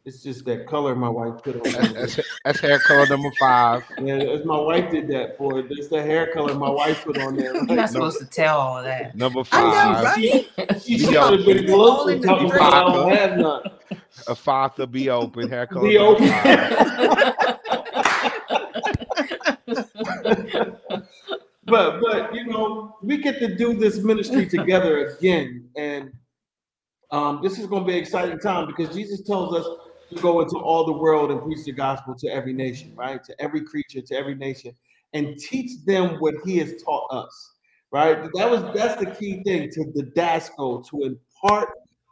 It's 0.06 0.22
just 0.22 0.46
that 0.46 0.68
color 0.68 0.94
my 0.96 1.10
wife 1.10 1.42
put 1.42 1.56
on. 1.56 1.64
That's, 1.64 2.16
that's, 2.16 2.20
that's 2.44 2.60
hair 2.60 2.78
color 2.78 3.08
number 3.08 3.32
five. 3.40 3.84
Yeah, 3.98 4.18
it's 4.18 4.46
my 4.46 4.60
wife 4.60 4.92
did 4.92 5.08
that 5.08 5.36
for 5.36 5.58
it. 5.58 5.66
It's 5.72 5.88
the 5.88 6.04
hair 6.04 6.32
color 6.32 6.54
my 6.54 6.70
wife 6.70 7.04
put 7.04 7.18
on 7.18 7.36
there. 7.36 7.56
You're 7.56 7.66
not 7.66 7.90
supposed 7.90 8.20
to 8.20 8.26
tell 8.28 8.60
all 8.60 8.78
of 8.78 8.84
that. 8.86 9.16
Number 9.16 9.44
five. 9.44 9.66
I 9.66 9.72
five. 9.72 10.04
know, 10.04 10.04
right? 10.04 10.82
She 10.84 10.98
Be 10.98 11.06
should 11.06 11.16
have 11.16 11.46
been 11.46 11.70
All 11.72 12.06
close 12.06 12.12
in 12.12 12.22
to 12.22 12.22
the 12.22 12.28
talking 12.28 12.50
drink. 12.50 12.62
about 12.62 12.74
I 12.76 12.94
don't 12.94 13.16
have 13.16 13.38
none. 13.40 13.64
A 14.28 14.36
five 14.36 14.76
to 14.76 14.86
be 14.86 15.10
open. 15.10 15.50
Hair 15.50 15.66
color 15.68 15.88
Be 15.88 15.98
open. 15.98 16.28
but 21.66 22.00
but 22.00 22.36
you 22.36 22.46
know 22.46 22.96
we 23.02 23.18
get 23.18 23.40
to 23.40 23.56
do 23.56 23.74
this 23.74 23.98
ministry 23.98 24.46
together 24.48 25.08
again 25.08 25.68
and 25.76 26.12
um, 27.12 27.40
this 27.42 27.58
is 27.60 27.66
going 27.66 27.84
to 27.84 27.88
be 27.88 27.94
an 27.94 28.00
exciting 28.00 28.38
time 28.40 28.68
because 28.68 28.94
jesus 28.96 29.22
tells 29.24 29.54
us 29.56 29.66
to 30.14 30.22
go 30.22 30.42
into 30.42 30.58
all 30.58 30.86
the 30.86 30.94
world 30.94 31.32
and 31.32 31.42
preach 31.42 31.64
the 31.66 31.72
gospel 31.72 32.16
to 32.16 32.28
every 32.28 32.54
nation 32.54 32.94
right? 32.96 33.24
To 33.24 33.36
every 33.42 33.62
creature 33.62 34.02
to 34.02 34.16
every 34.16 34.36
nation 34.36 34.74
and 35.14 35.38
teach 35.38 35.84
them 35.86 36.16
what 36.20 36.36
he 36.46 36.58
has 36.58 36.82
taught 36.84 37.08
us 37.12 37.54
right? 37.92 38.24
That 38.34 38.50
was 38.50 38.62
that's 38.74 39.00
the 39.00 39.12
key 39.12 39.42
thing 39.44 39.70
to 39.72 39.86
the 39.94 40.04
dasco 40.16 40.88
to 40.90 41.04
impart 41.04 41.70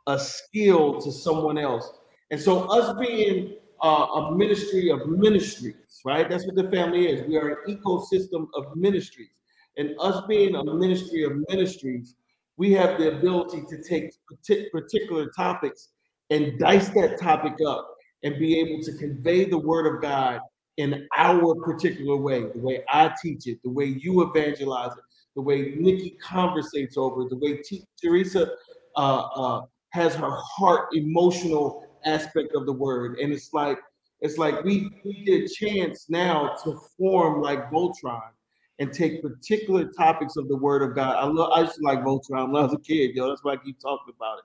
a 0.07 0.19
skill 0.19 0.99
to 1.01 1.11
someone 1.11 1.57
else. 1.57 1.91
And 2.31 2.39
so 2.39 2.63
us 2.71 2.95
being 2.99 3.55
uh, 3.83 3.87
a 3.87 4.35
ministry 4.35 4.89
of 4.89 5.07
ministries 5.07 5.75
right? 6.05 6.29
That's 6.29 6.45
what 6.45 6.55
the 6.55 6.69
family 6.69 7.07
is. 7.07 7.27
We 7.27 7.37
are 7.37 7.49
an 7.49 7.75
ecosystem 7.75 8.47
of 8.55 8.75
ministries. 8.75 9.29
And 9.77 9.95
us 9.99 10.23
being 10.27 10.55
a 10.55 10.63
ministry 10.63 11.23
of 11.23 11.33
ministries, 11.49 12.15
we 12.57 12.71
have 12.73 12.99
the 12.99 13.17
ability 13.17 13.63
to 13.69 13.81
take 13.81 14.11
partic- 14.31 14.69
particular 14.71 15.31
topics 15.35 15.89
and 16.33 16.57
dice 16.57 16.89
that 16.89 17.19
topic 17.19 17.53
up 17.67 17.95
and 18.23 18.39
be 18.39 18.59
able 18.59 18.81
to 18.83 18.97
convey 18.97 19.45
the 19.45 19.57
word 19.57 19.85
of 19.93 20.01
God 20.01 20.39
in 20.77 21.07
our 21.15 21.55
particular 21.55 22.17
way, 22.17 22.41
the 22.53 22.59
way 22.59 22.83
I 22.89 23.13
teach 23.21 23.45
it, 23.45 23.61
the 23.63 23.69
way 23.69 23.85
you 23.85 24.23
evangelize 24.23 24.93
it, 24.93 25.03
the 25.35 25.41
way 25.41 25.75
Nikki 25.77 26.17
conversates 26.21 26.97
over 26.97 27.23
it, 27.23 27.29
the 27.29 27.37
way 27.37 27.57
T- 27.57 27.85
Teresa 28.01 28.53
uh, 28.95 29.27
uh, 29.35 29.61
has 29.89 30.15
her 30.15 30.31
heart 30.31 30.89
emotional 30.93 31.85
aspect 32.05 32.55
of 32.55 32.65
the 32.65 32.73
word. 32.73 33.19
And 33.19 33.31
it's 33.31 33.53
like, 33.53 33.77
it's 34.21 34.39
like 34.39 34.63
we, 34.63 34.89
we 35.05 35.23
get 35.25 35.43
a 35.43 35.47
chance 35.47 36.07
now 36.09 36.55
to 36.63 36.79
form 36.97 37.41
like 37.41 37.69
Voltron 37.69 38.31
and 38.79 38.91
take 38.91 39.21
particular 39.21 39.85
topics 39.85 40.35
of 40.37 40.47
the 40.47 40.57
Word 40.57 40.81
of 40.81 40.95
God. 40.95 41.15
I 41.15 41.25
love. 41.25 41.51
I 41.53 41.61
used 41.61 41.75
to 41.75 41.83
like 41.83 41.99
Voltron 41.99 42.51
when 42.51 42.55
I 42.55 42.65
was 42.65 42.73
a 42.73 42.79
kid, 42.79 43.11
yo. 43.15 43.29
That's 43.29 43.43
why 43.43 43.53
I 43.53 43.57
keep 43.57 43.79
talking 43.79 44.13
about 44.15 44.39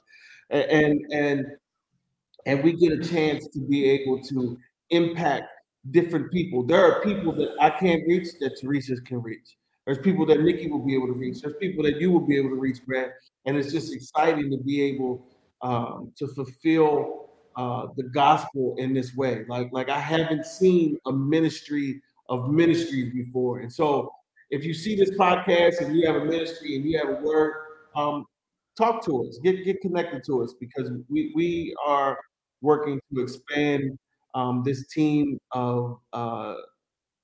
it. 0.50 0.70
And 0.70 1.00
and 1.12 1.46
and 2.46 2.62
we 2.62 2.72
get 2.72 2.92
a 2.92 2.98
chance 2.98 3.46
to 3.48 3.60
be 3.60 3.88
able 3.90 4.22
to 4.24 4.58
impact 4.90 5.48
different 5.90 6.30
people. 6.32 6.62
There 6.62 6.84
are 6.84 7.02
people 7.02 7.32
that 7.32 7.54
I 7.60 7.70
can't 7.70 8.02
reach 8.06 8.28
that 8.40 8.60
Teresa 8.60 8.96
can 9.02 9.22
reach. 9.22 9.56
There's 9.86 9.98
people 9.98 10.26
that 10.26 10.42
Nikki 10.42 10.68
will 10.68 10.84
be 10.84 10.94
able 10.94 11.06
to 11.06 11.14
reach. 11.14 11.40
There's 11.40 11.56
people 11.56 11.82
that 11.84 11.98
you 12.00 12.10
will 12.10 12.26
be 12.26 12.36
able 12.36 12.50
to 12.50 12.56
reach, 12.56 12.84
Brad. 12.86 13.12
And 13.46 13.56
it's 13.56 13.72
just 13.72 13.92
exciting 13.92 14.50
to 14.50 14.58
be 14.58 14.82
able 14.82 15.24
um, 15.62 16.12
to 16.18 16.28
fulfill 16.28 17.30
uh, 17.56 17.88
the 17.96 18.04
gospel 18.04 18.74
in 18.78 18.94
this 18.94 19.16
way. 19.16 19.44
Like 19.48 19.72
like 19.72 19.88
I 19.88 19.98
haven't 19.98 20.46
seen 20.46 20.98
a 21.06 21.12
ministry 21.12 22.00
of 22.28 22.50
ministries 22.50 23.12
before, 23.12 23.60
and 23.60 23.72
so 23.72 24.12
if 24.50 24.64
you 24.64 24.72
see 24.72 24.94
this 24.94 25.10
podcast 25.10 25.80
and 25.80 25.96
you 25.96 26.06
have 26.06 26.16
a 26.16 26.24
ministry 26.24 26.76
and 26.76 26.84
you 26.84 26.98
have 26.98 27.08
a 27.08 27.22
word, 27.22 27.54
um, 27.96 28.26
talk 28.78 29.04
to 29.04 29.24
us, 29.24 29.38
get 29.42 29.64
get 29.64 29.80
connected 29.80 30.22
to 30.26 30.42
us 30.42 30.54
because 30.58 30.90
we 31.08 31.32
we 31.34 31.74
are 31.86 32.18
working 32.60 33.00
to 33.12 33.20
expand 33.20 33.98
um, 34.34 34.62
this 34.64 34.86
team 34.88 35.38
of 35.52 35.98
uh, 36.12 36.54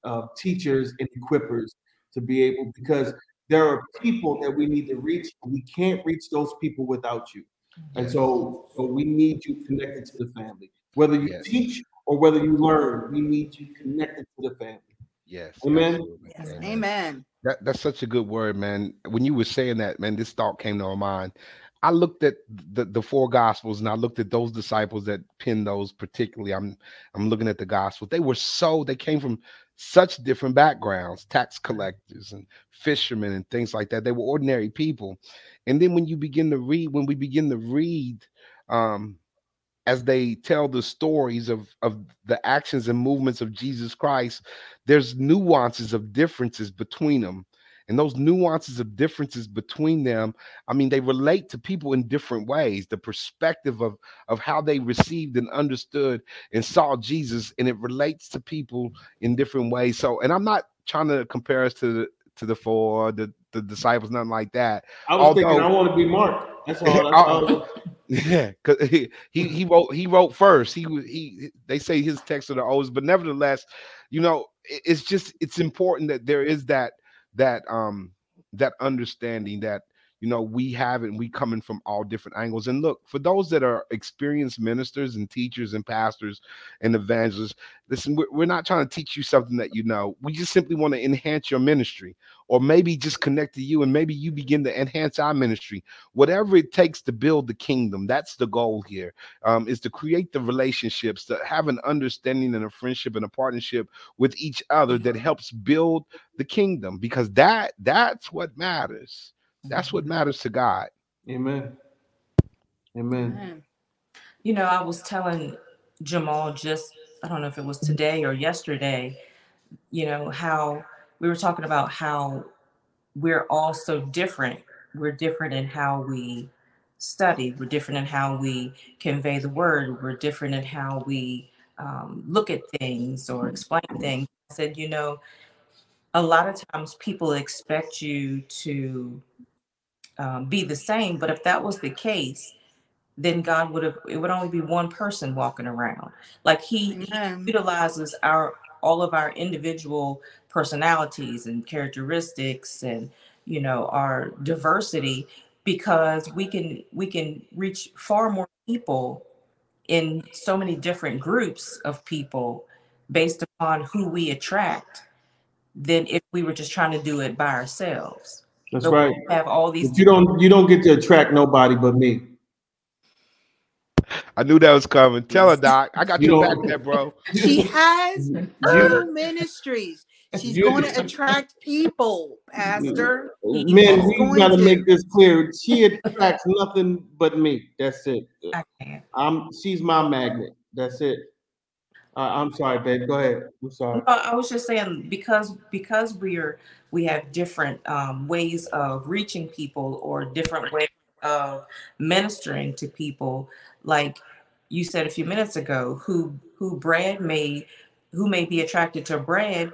of 0.03 0.29
teachers 0.37 0.93
and 0.99 1.09
equippers 1.17 1.69
to 2.13 2.21
be 2.21 2.43
able 2.43 2.73
because 2.75 3.15
there 3.49 3.67
are 3.67 3.83
people 4.01 4.41
that 4.43 4.51
we 4.51 4.67
need 4.67 4.89
to 4.89 4.97
reach. 4.97 5.29
We 5.47 5.63
can't 5.63 6.05
reach 6.05 6.25
those 6.31 6.53
people 6.61 6.87
without 6.87 7.33
you, 7.35 7.45
and 7.95 8.11
so 8.11 8.69
so 8.77 8.87
we 8.87 9.05
need 9.05 9.45
you 9.45 9.63
connected 9.67 10.07
to 10.07 10.25
the 10.25 10.33
family. 10.33 10.71
Whether 10.95 11.15
you 11.21 11.29
Yes. 11.29 11.45
teach 11.45 11.83
or 12.07 12.19
whether 12.19 12.43
you 12.43 12.57
learn, 12.57 13.13
we 13.13 13.21
need 13.21 13.55
you 13.59 13.75
connected 13.75 14.27
to 14.37 14.49
the 14.49 14.55
family. 14.57 14.94
Yes. 15.35 15.59
Amen. 15.67 16.01
Yes, 16.39 16.53
Amen. 16.53 16.63
amen. 16.63 17.25
That 17.43 17.65
that's 17.65 17.81
such 17.81 18.05
a 18.05 18.07
good 18.07 18.29
word, 18.29 18.55
man. 18.55 18.95
When 19.09 19.25
you 19.25 19.35
were 19.35 19.45
saying 19.45 19.79
that, 19.79 19.99
man, 19.99 20.15
this 20.15 20.31
thought 20.31 20.61
came 20.61 20.79
to 20.79 20.85
my 20.85 20.95
mind. 20.95 21.33
I 21.83 21.91
looked 21.91 22.23
at 22.23 22.37
the, 22.73 22.85
the 22.85 23.03
four 23.03 23.29
gospels 23.29 23.81
and 23.81 23.89
I 23.89 23.95
looked 23.95 24.21
at 24.21 24.31
those 24.31 24.53
disciples 24.53 25.05
that 25.07 25.21
penned 25.41 25.67
those 25.67 25.91
particularly. 25.91 26.55
I'm 26.55 26.77
I'm 27.17 27.29
looking 27.29 27.49
at 27.49 27.59
the 27.59 27.67
gospels. 27.67 28.11
They 28.11 28.21
were 28.21 28.37
so 28.37 28.85
they 28.85 28.95
came 28.95 29.19
from 29.19 29.41
such 29.75 30.19
different 30.19 30.55
backgrounds, 30.55 31.25
tax 31.25 31.59
collectors 31.59 32.33
and 32.33 32.47
fishermen 32.71 33.33
and 33.33 33.51
things 33.51 33.75
like 33.75 33.91
that. 33.91 34.05
They 34.05 34.13
were 34.13 34.23
ordinary 34.23 34.71
people. 34.71 35.19
And 35.67 35.83
then 35.83 35.95
when 35.95 36.07
you 36.07 36.17
begin 36.17 36.49
to 36.53 36.59
read, 36.59 36.91
when 36.93 37.07
we 37.07 37.17
begin 37.17 37.51
to 37.51 37.57
read 37.57 38.25
um 38.69 39.19
as 39.87 40.05
they 40.05 40.35
tell 40.37 40.69
the 40.69 40.83
stories 40.83 41.49
of 41.49 41.75
of 41.83 41.99
the 42.25 42.45
actions 42.47 42.89
and 42.89 42.99
movements 42.99 43.41
of 43.41 43.53
Jesus 43.53 43.95
Christ, 43.95 44.47
there's 44.87 45.17
nuances 45.17 45.93
of 45.93 46.13
differences 46.13 46.71
between 46.71 47.21
them. 47.21 47.45
And 47.87 47.99
those 47.99 48.17
nuances 48.17 48.81
of 48.81 48.97
differences 48.97 49.47
between 49.47 50.05
them, 50.05 50.35
I 50.69 50.73
mean, 50.73 50.89
they 50.89 51.01
relate 51.01 51.51
to 51.51 51.59
people 51.59 51.93
in 51.93 52.09
different 52.09 52.49
ways. 52.49 52.87
The 52.87 52.97
perspective 52.97 53.83
of 53.83 53.97
of 54.29 54.39
how 54.41 54.63
they 54.63 54.79
received 54.79 55.37
and 55.37 55.51
understood 55.51 56.23
and 56.53 56.65
saw 56.65 56.97
Jesus, 56.97 57.53
and 57.59 57.69
it 57.69 57.77
relates 57.79 58.29
to 58.31 58.41
people 58.41 58.91
in 59.21 59.37
different 59.37 59.71
ways. 59.71 59.99
So, 59.99 60.21
and 60.23 60.33
I'm 60.33 60.45
not 60.45 60.65
trying 60.87 61.09
to 61.09 61.27
compare 61.27 61.65
us 61.65 61.75
to 61.75 61.93
the 61.93 62.09
to 62.37 62.47
the 62.47 62.57
four, 62.57 63.13
the 63.13 63.33
the 63.53 63.61
disciples, 63.61 64.11
nothing 64.11 64.31
like 64.31 64.53
that. 64.53 64.85
I 65.07 65.17
was 65.17 65.35
thinking 65.35 65.61
I 65.61 65.67
want 65.67 65.91
to 65.91 65.97
be 65.97 66.07
Mark. 66.07 66.54
That's 66.67 66.83
all. 66.83 67.05
That's 67.05 67.23
all. 67.23 67.45
Yeah, 68.09 68.53
because 68.63 68.89
he, 68.89 69.11
he 69.31 69.49
he 69.49 69.65
wrote 69.65 69.95
he 69.95 70.07
wrote 70.07 70.35
first. 70.35 70.75
He 70.75 70.83
he 71.07 71.51
they 71.67 71.79
say 71.79 72.03
his 72.03 72.21
texts 72.23 72.51
are 72.51 72.55
the 72.55 72.63
oldest, 72.63 72.93
but 72.95 73.05
nevertheless, 73.05 73.65
you 74.11 74.21
know, 74.21 74.47
it- 74.65 74.83
it's 74.85 75.03
just 75.03 75.35
it's 75.41 75.59
important 75.59 76.09
that 76.11 76.27
there 76.27 76.43
is 76.43 76.67
that 76.67 76.93
that 77.35 77.63
um 77.71 78.13
that 78.53 78.75
understanding 78.81 79.61
that 79.61 79.83
you 80.25 80.31
know 80.31 80.43
we 80.43 80.73
have 80.73 81.05
it 81.05 81.11
and 81.11 81.19
we 81.19 81.29
coming 81.29 81.61
from 81.61 81.83
all 81.87 82.05
different 82.05 82.39
angles. 82.39 82.69
And 82.69 82.83
look, 82.83 83.01
for 83.07 83.19
those 83.21 83.51
that 83.51 83.63
are 83.63 83.87
experienced 83.91 84.61
ministers 84.61 85.17
and 85.17 85.31
teachers 85.31 85.75
and 85.75 85.87
pastors 85.87 86.41
and 86.81 86.95
evangelists, 86.97 87.55
listen, 87.91 88.17
we're, 88.17 88.31
we're 88.33 88.47
not 88.47 88.67
trying 88.67 88.89
to 88.89 88.95
teach 88.95 89.17
you 89.17 89.23
something 89.23 89.57
that 89.59 89.75
you 89.75 89.85
know. 89.85 90.17
We 90.23 90.33
just 90.33 90.53
simply 90.53 90.77
want 90.77 90.95
to 90.95 91.05
enhance 91.05 91.51
your 91.51 91.61
ministry, 91.61 92.17
or 92.49 92.61
maybe 92.61 92.97
just 92.97 93.21
connect 93.21 93.55
to 93.57 93.63
you, 93.63 93.83
and 93.83 93.93
maybe 93.93 94.15
you 94.15 94.33
begin 94.33 94.65
to 94.65 94.81
enhance 94.81 95.19
our 95.19 95.35
ministry 95.35 95.83
whatever 96.15 96.57
it 96.57 96.73
takes 96.73 97.03
to 97.03 97.13
build 97.13 97.47
the 97.47 97.55
kingdom 97.55 98.07
that's 98.07 98.37
the 98.37 98.47
goal 98.49 98.83
here 98.89 99.15
um, 99.45 99.69
is 99.69 99.81
to 99.81 99.91
create 99.91 100.33
the 100.33 100.41
relationships 100.41 101.25
to 101.25 101.39
have 101.47 101.69
an 101.69 101.79
understanding 101.85 102.55
and 102.55 102.65
a 102.65 102.71
friendship 102.71 103.17
and 103.17 103.25
a 103.25 103.29
partnership 103.29 103.89
with 104.19 104.35
each 104.37 104.63
other 104.71 104.99
that 104.99 105.17
helps 105.17 105.53
build 105.53 106.05
the 106.39 106.45
kingdom 106.45 106.99
because 106.99 107.31
that 107.33 107.75
that's 107.81 108.33
what 108.33 108.57
matters 108.59 109.35
that's 109.65 109.93
what 109.93 110.05
matters 110.05 110.39
to 110.39 110.49
god 110.49 110.89
Amen. 111.29 111.77
Amen. 112.97 113.33
Amen. 113.33 113.63
You 114.43 114.53
know, 114.53 114.65
I 114.65 114.83
was 114.83 115.03
telling 115.03 115.57
Jamal 116.03 116.53
just, 116.53 116.93
I 117.23 117.29
don't 117.29 117.41
know 117.41 117.47
if 117.47 117.57
it 117.57 117.65
was 117.65 117.79
today 117.79 118.25
or 118.25 118.33
yesterday, 118.33 119.19
you 119.91 120.07
know, 120.07 120.29
how 120.29 120.85
we 121.19 121.29
were 121.29 121.37
talking 121.37 121.65
about 121.65 121.91
how 121.91 122.45
we're 123.17 123.47
all 123.49 123.73
so 123.73 124.03
different. 124.03 124.61
We're 124.95 125.13
different 125.13 125.55
in 125.55 125.67
how 125.67 126.03
we 126.03 126.51
study, 126.99 127.55
we're 127.59 127.67
different 127.67 127.99
in 127.99 128.07
how 128.07 128.37
we 128.37 128.75
convey 129.01 129.39
the 129.39 129.49
word, 129.49 130.03
we're 130.03 130.17
different 130.17 130.55
in 130.55 130.63
how 130.63 131.03
we 131.07 131.51
um, 131.79 132.23
look 132.27 132.51
at 132.51 132.61
things 132.79 133.31
or 133.31 133.49
explain 133.49 133.83
things. 133.99 134.29
I 134.51 134.55
said, 134.55 134.77
you 134.77 134.89
know, 134.89 135.21
a 136.13 136.23
lot 136.23 136.49
of 136.49 136.63
times 136.71 136.95
people 136.97 137.33
expect 137.33 138.03
you 138.03 138.43
to 138.43 139.21
um, 140.19 140.47
be 140.47 140.65
the 140.65 140.77
same, 140.77 141.19
but 141.19 141.31
if 141.31 141.43
that 141.45 141.63
was 141.63 141.79
the 141.79 141.91
case, 141.91 142.55
then 143.17 143.43
God 143.43 143.71
would 143.71 143.83
have 143.85 143.99
it 144.09 144.17
would 144.17 144.31
only 144.31 144.49
be 144.49 144.61
one 144.61 144.89
person 144.89 145.35
walking 145.35 145.67
around. 145.67 146.11
Like 146.45 146.63
he, 146.63 146.95
he 146.95 147.13
utilizes 147.47 148.15
our 148.23 148.55
all 148.83 149.03
of 149.03 149.15
our 149.15 149.31
individual 149.33 150.21
personalities 150.49 151.47
and 151.47 151.67
characteristics 151.67 152.83
and 152.83 153.11
you 153.45 153.61
know 153.61 153.87
our 153.87 154.31
diversity 154.43 155.27
because 155.65 156.33
we 156.33 156.47
can 156.47 156.85
we 156.93 157.07
can 157.07 157.43
reach 157.55 157.91
far 157.97 158.31
more 158.31 158.49
people 158.67 159.25
in 159.89 160.23
so 160.33 160.57
many 160.57 160.75
different 160.75 161.21
groups 161.21 161.79
of 161.85 162.05
people 162.05 162.65
based 163.11 163.43
upon 163.43 163.83
who 163.83 164.09
we 164.09 164.31
attract 164.31 165.03
than 165.75 166.07
if 166.07 166.23
we 166.33 166.43
were 166.43 166.53
just 166.53 166.73
trying 166.73 166.93
to 166.93 167.03
do 167.03 167.21
it 167.21 167.37
by 167.37 167.49
ourselves. 167.49 168.44
That's 168.75 168.87
But 168.87 168.93
right. 168.93 169.15
have 169.31 169.47
all 169.47 169.71
these 169.71 169.89
But 169.91 169.99
you 169.99 170.05
don't 170.05 170.41
you 170.41 170.49
don't 170.49 170.67
get 170.67 170.83
to 170.83 170.91
attract 170.95 171.33
nobody 171.33 171.77
but 171.77 171.95
me. 171.95 172.23
I 174.37 174.43
knew 174.43 174.59
that 174.59 174.73
was 174.73 174.85
coming. 174.85 175.23
Tell 175.23 175.49
her, 175.49 175.57
Doc. 175.57 175.91
I 175.95 176.05
got 176.05 176.21
You 176.21 176.33
your 176.41 176.45
back 176.49 176.57
there, 176.67 176.79
bro. 176.81 177.15
She 177.35 177.63
has 177.63 178.29
You- 178.29 178.49
two 178.69 179.13
ministries. 179.13 180.05
She's 180.41 180.57
You- 180.57 180.65
going 180.65 180.83
to 180.83 181.01
attract 181.05 181.55
people, 181.61 182.39
Pastor. 182.51 183.37
Man, 183.45 183.65
She's 183.65 184.19
we 184.19 184.39
gotta 184.39 184.57
to. 184.57 184.65
make 184.65 184.85
this 184.87 185.05
clear. 185.13 185.53
She 185.63 185.85
attracts 185.85 186.43
nothing 186.45 187.07
but 187.17 187.39
me. 187.39 187.69
That's 187.79 188.05
it. 188.09 188.27
I 188.53 188.65
can't. 188.83 189.05
I'm 189.15 189.51
she's 189.63 189.81
my 189.83 190.09
magnet. 190.09 190.51
That's 190.75 191.01
it. 191.01 191.21
Uh, 192.17 192.21
I'm 192.21 192.53
sorry, 192.53 192.79
babe. 192.79 193.09
Go 193.09 193.19
ahead. 193.19 193.49
I'm 193.63 193.71
sorry. 193.71 193.99
No, 193.99 194.05
I 194.07 194.35
was 194.35 194.49
just 194.49 194.67
saying 194.67 195.07
because 195.09 195.57
because 195.71 196.15
we're 196.15 196.59
we 196.91 197.05
have 197.07 197.33
different 197.33 197.81
um, 197.89 198.29
ways 198.29 198.67
of 198.67 199.09
reaching 199.09 199.49
people 199.49 200.01
or 200.03 200.25
different 200.25 200.73
ways 200.73 200.89
of 201.23 201.67
ministering 201.99 202.75
to 202.75 202.87
people. 202.87 203.49
Like 203.83 204.19
you 204.69 204.85
said 204.85 205.07
a 205.07 205.11
few 205.11 205.25
minutes 205.25 205.57
ago, 205.57 206.01
who 206.05 206.39
who 206.57 206.77
Brad 206.77 207.21
may 207.21 207.67
who 208.13 208.29
may 208.29 208.45
be 208.45 208.61
attracted 208.61 209.05
to 209.07 209.19
Brad, 209.19 209.73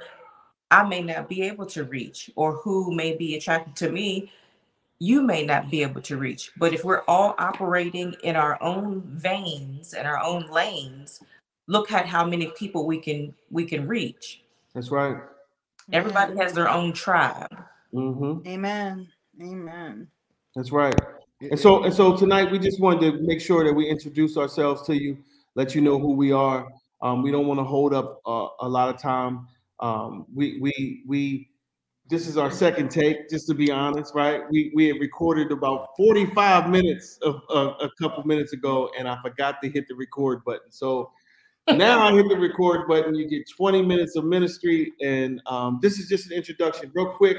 I 0.70 0.84
may 0.84 1.02
not 1.02 1.28
be 1.28 1.42
able 1.42 1.66
to 1.66 1.84
reach, 1.84 2.30
or 2.36 2.52
who 2.52 2.94
may 2.94 3.16
be 3.16 3.36
attracted 3.36 3.76
to 3.76 3.92
me, 3.92 4.32
you 4.98 5.22
may 5.22 5.44
not 5.44 5.70
be 5.70 5.82
able 5.82 6.00
to 6.02 6.16
reach. 6.16 6.52
But 6.56 6.72
if 6.72 6.84
we're 6.84 7.02
all 7.08 7.34
operating 7.38 8.14
in 8.22 8.36
our 8.36 8.62
own 8.62 9.02
veins 9.02 9.94
and 9.94 10.06
our 10.06 10.22
own 10.22 10.50
lanes, 10.50 11.22
look 11.70 11.92
at 11.92 12.04
how 12.04 12.26
many 12.26 12.48
people 12.58 12.84
we 12.84 12.98
can 12.98 13.32
we 13.50 13.64
can 13.64 13.86
reach. 13.86 14.42
That's 14.74 14.90
right. 14.90 15.16
Everybody 15.92 16.36
has 16.38 16.52
their 16.52 16.68
own 16.68 16.92
tribe. 16.92 17.48
hmm 17.92 18.38
Amen. 18.46 19.08
Amen. 19.40 20.08
That's 20.56 20.72
right. 20.72 20.94
And 21.40 21.58
so 21.58 21.84
and 21.84 21.94
so 21.94 22.16
tonight 22.16 22.50
we 22.50 22.58
just 22.58 22.80
wanted 22.80 23.12
to 23.12 23.22
make 23.22 23.40
sure 23.40 23.64
that 23.64 23.72
we 23.72 23.88
introduce 23.88 24.36
ourselves 24.36 24.82
to 24.88 25.00
you, 25.00 25.16
let 25.54 25.74
you 25.74 25.80
know 25.80 25.98
who 25.98 26.12
we 26.12 26.32
are. 26.32 26.68
Um, 27.02 27.22
we 27.22 27.30
don't 27.30 27.46
want 27.46 27.60
to 27.60 27.64
hold 27.64 27.94
up 27.94 28.20
uh, 28.26 28.48
a 28.60 28.68
lot 28.68 28.92
of 28.92 29.00
time. 29.00 29.46
Um, 29.78 30.26
we 30.34 30.58
we 30.60 31.04
we 31.06 31.48
this 32.10 32.26
is 32.26 32.36
our 32.36 32.50
second 32.50 32.90
take, 32.90 33.30
just 33.30 33.46
to 33.46 33.54
be 33.54 33.70
honest, 33.70 34.12
right? 34.14 34.42
We 34.50 34.72
we 34.74 34.88
had 34.88 34.98
recorded 35.00 35.52
about 35.52 35.88
45 35.96 36.68
minutes 36.68 37.18
of, 37.22 37.40
of 37.48 37.76
a 37.80 37.88
couple 38.00 38.24
minutes 38.24 38.52
ago, 38.52 38.90
and 38.98 39.08
I 39.08 39.16
forgot 39.22 39.62
to 39.62 39.70
hit 39.70 39.86
the 39.88 39.94
record 39.94 40.44
button. 40.44 40.70
So 40.70 41.12
now 41.76 42.02
I 42.02 42.12
hit 42.12 42.28
the 42.28 42.38
record 42.38 42.88
button. 42.88 43.14
You 43.14 43.28
get 43.28 43.48
20 43.56 43.82
minutes 43.82 44.16
of 44.16 44.24
ministry, 44.24 44.92
and 45.00 45.40
um, 45.46 45.78
this 45.82 45.98
is 45.98 46.08
just 46.08 46.30
an 46.30 46.36
introduction, 46.36 46.90
real 46.94 47.12
quick. 47.12 47.38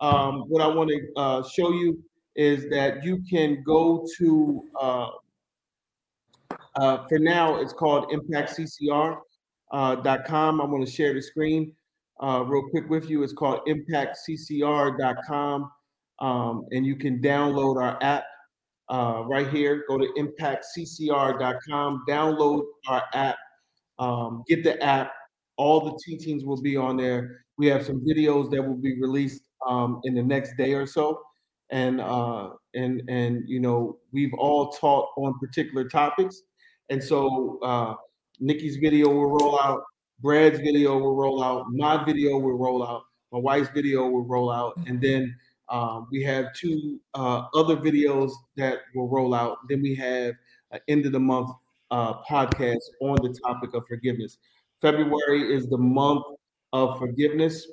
Um, 0.00 0.44
what 0.48 0.62
I 0.62 0.66
want 0.66 0.90
to 0.90 1.00
uh, 1.16 1.42
show 1.48 1.72
you 1.72 2.02
is 2.34 2.68
that 2.70 3.04
you 3.04 3.22
can 3.30 3.62
go 3.64 4.04
to 4.18 4.62
uh, 4.80 5.10
uh, 6.76 7.06
for 7.08 7.18
now 7.18 7.56
it's 7.56 7.72
called 7.72 8.10
impactccr.com. 8.10 10.60
I'm 10.60 10.70
going 10.70 10.84
to 10.84 10.90
share 10.90 11.14
the 11.14 11.22
screen 11.22 11.74
uh, 12.22 12.44
real 12.46 12.68
quick 12.70 12.88
with 12.88 13.10
you. 13.10 13.22
It's 13.22 13.32
called 13.32 13.60
impactccr.com, 13.66 15.70
um, 16.20 16.64
and 16.70 16.86
you 16.86 16.96
can 16.96 17.20
download 17.20 17.82
our 17.82 17.98
app 18.02 18.24
uh, 18.88 19.24
right 19.26 19.48
here. 19.48 19.84
Go 19.88 19.98
to 19.98 20.06
impactccr.com, 20.18 22.04
download 22.08 22.62
our 22.88 23.02
app, 23.12 23.36
um, 24.02 24.42
get 24.48 24.64
the 24.64 24.82
app. 24.82 25.12
All 25.56 25.80
the 25.80 25.98
teachings 26.04 26.44
will 26.44 26.60
be 26.60 26.76
on 26.76 26.96
there. 26.96 27.44
We 27.58 27.66
have 27.68 27.84
some 27.84 28.00
videos 28.00 28.50
that 28.50 28.62
will 28.62 28.76
be 28.76 29.00
released 29.00 29.42
um, 29.68 30.00
in 30.04 30.14
the 30.14 30.22
next 30.22 30.56
day 30.56 30.72
or 30.72 30.86
so 30.86 31.20
and 31.72 32.00
uh, 32.00 32.50
and 32.74 33.02
and 33.08 33.48
you 33.48 33.58
know 33.58 33.98
we've 34.12 34.34
all 34.34 34.70
taught 34.70 35.08
on 35.16 35.38
particular 35.40 35.88
topics, 35.88 36.42
and 36.90 37.02
so 37.02 37.58
uh, 37.62 37.94
Nikki's 38.38 38.76
video 38.76 39.08
will 39.08 39.30
roll 39.30 39.58
out, 39.60 39.82
Brad's 40.20 40.60
video 40.60 40.98
will 40.98 41.16
roll 41.16 41.42
out, 41.42 41.66
my 41.72 42.04
video 42.04 42.38
will 42.38 42.58
roll 42.58 42.86
out, 42.86 43.02
my 43.32 43.38
wife's 43.38 43.70
video 43.74 44.06
will 44.06 44.24
roll 44.24 44.50
out, 44.50 44.74
and 44.86 45.00
then 45.00 45.34
um, 45.70 46.06
we 46.12 46.22
have 46.22 46.52
two 46.54 47.00
uh, 47.14 47.46
other 47.54 47.76
videos 47.76 48.30
that 48.56 48.80
will 48.94 49.08
roll 49.08 49.34
out. 49.34 49.56
Then 49.68 49.80
we 49.80 49.94
have 49.94 50.34
an 50.72 50.80
end 50.88 51.06
of 51.06 51.12
the 51.12 51.20
month 51.20 51.50
uh, 51.92 52.14
podcast 52.28 52.80
on 53.00 53.16
the 53.22 53.38
topic 53.46 53.74
of 53.74 53.86
forgiveness. 53.86 54.38
February 54.80 55.54
is 55.54 55.68
the 55.68 55.78
month 55.78 56.24
of 56.72 56.98
forgiveness 56.98 57.68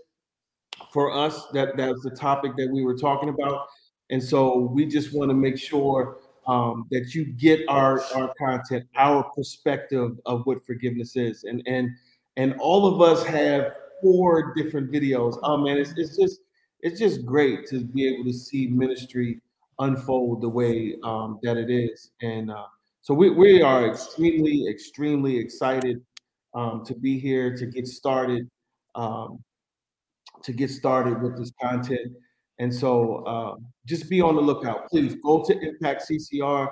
for 0.94 1.12
us. 1.12 1.48
That 1.54 1.76
that's 1.78 2.04
the 2.04 2.12
topic 2.12 2.52
that 2.58 2.70
we 2.72 2.84
were 2.84 2.98
talking 2.98 3.30
about. 3.30 3.68
And 4.12 4.24
so 4.24 4.60
we 4.60 4.86
just 4.86 5.14
want 5.14 5.30
to 5.30 5.36
make 5.36 5.58
sure 5.58 6.18
um, 6.48 6.86
that 6.92 7.16
you 7.16 7.26
get 7.26 7.62
our 7.70 8.02
our 8.14 8.34
content, 8.38 8.86
our 8.96 9.24
perspective 9.36 10.20
of 10.26 10.46
what 10.46 10.66
forgiveness 10.66 11.16
is, 11.16 11.46
and 11.46 11.64
and 11.66 11.90
and 12.38 12.56
all 12.60 12.88
of 12.88 13.02
us 13.02 13.26
have 13.26 13.72
four 14.02 14.54
different 14.56 14.92
videos. 14.92 15.40
Oh 15.44 15.58
man, 15.58 15.78
it's 15.78 15.94
it's 15.96 16.18
just 16.18 16.42
it's 16.82 17.00
just 17.00 17.26
great 17.26 17.68
to 17.68 17.86
be 17.86 18.08
able 18.08 18.26
to 18.26 18.34
see 18.34 18.68
ministry 18.68 19.40
unfold 19.80 20.42
the 20.42 20.50
way 20.50 20.98
um, 21.04 21.40
that 21.44 21.56
it 21.56 21.70
is, 21.70 22.12
and 22.22 22.52
uh, 22.52 22.66
so 23.10 23.16
we 23.16 23.32
we 23.32 23.64
are 23.64 23.88
extremely 23.88 24.68
extremely 24.68 25.36
excited 25.36 26.00
um, 26.54 26.86
to 26.86 26.94
be 26.94 27.18
here 27.18 27.58
to 27.58 27.66
get 27.66 27.88
started 27.88 28.48
um, 28.94 29.44
to 30.44 30.54
get 30.54 30.70
started 30.70 31.20
with 31.20 31.36
this 31.36 31.52
content. 31.60 32.14
And 32.60 32.72
so 32.72 33.24
uh, 33.26 33.56
just 33.88 34.12
be 34.12 34.22
on 34.22 34.36
the 34.36 34.42
lookout. 34.42 34.88
Please 34.90 35.16
go 35.24 35.44
to 35.44 35.60
Impact 35.60 36.06
CCR, 36.08 36.68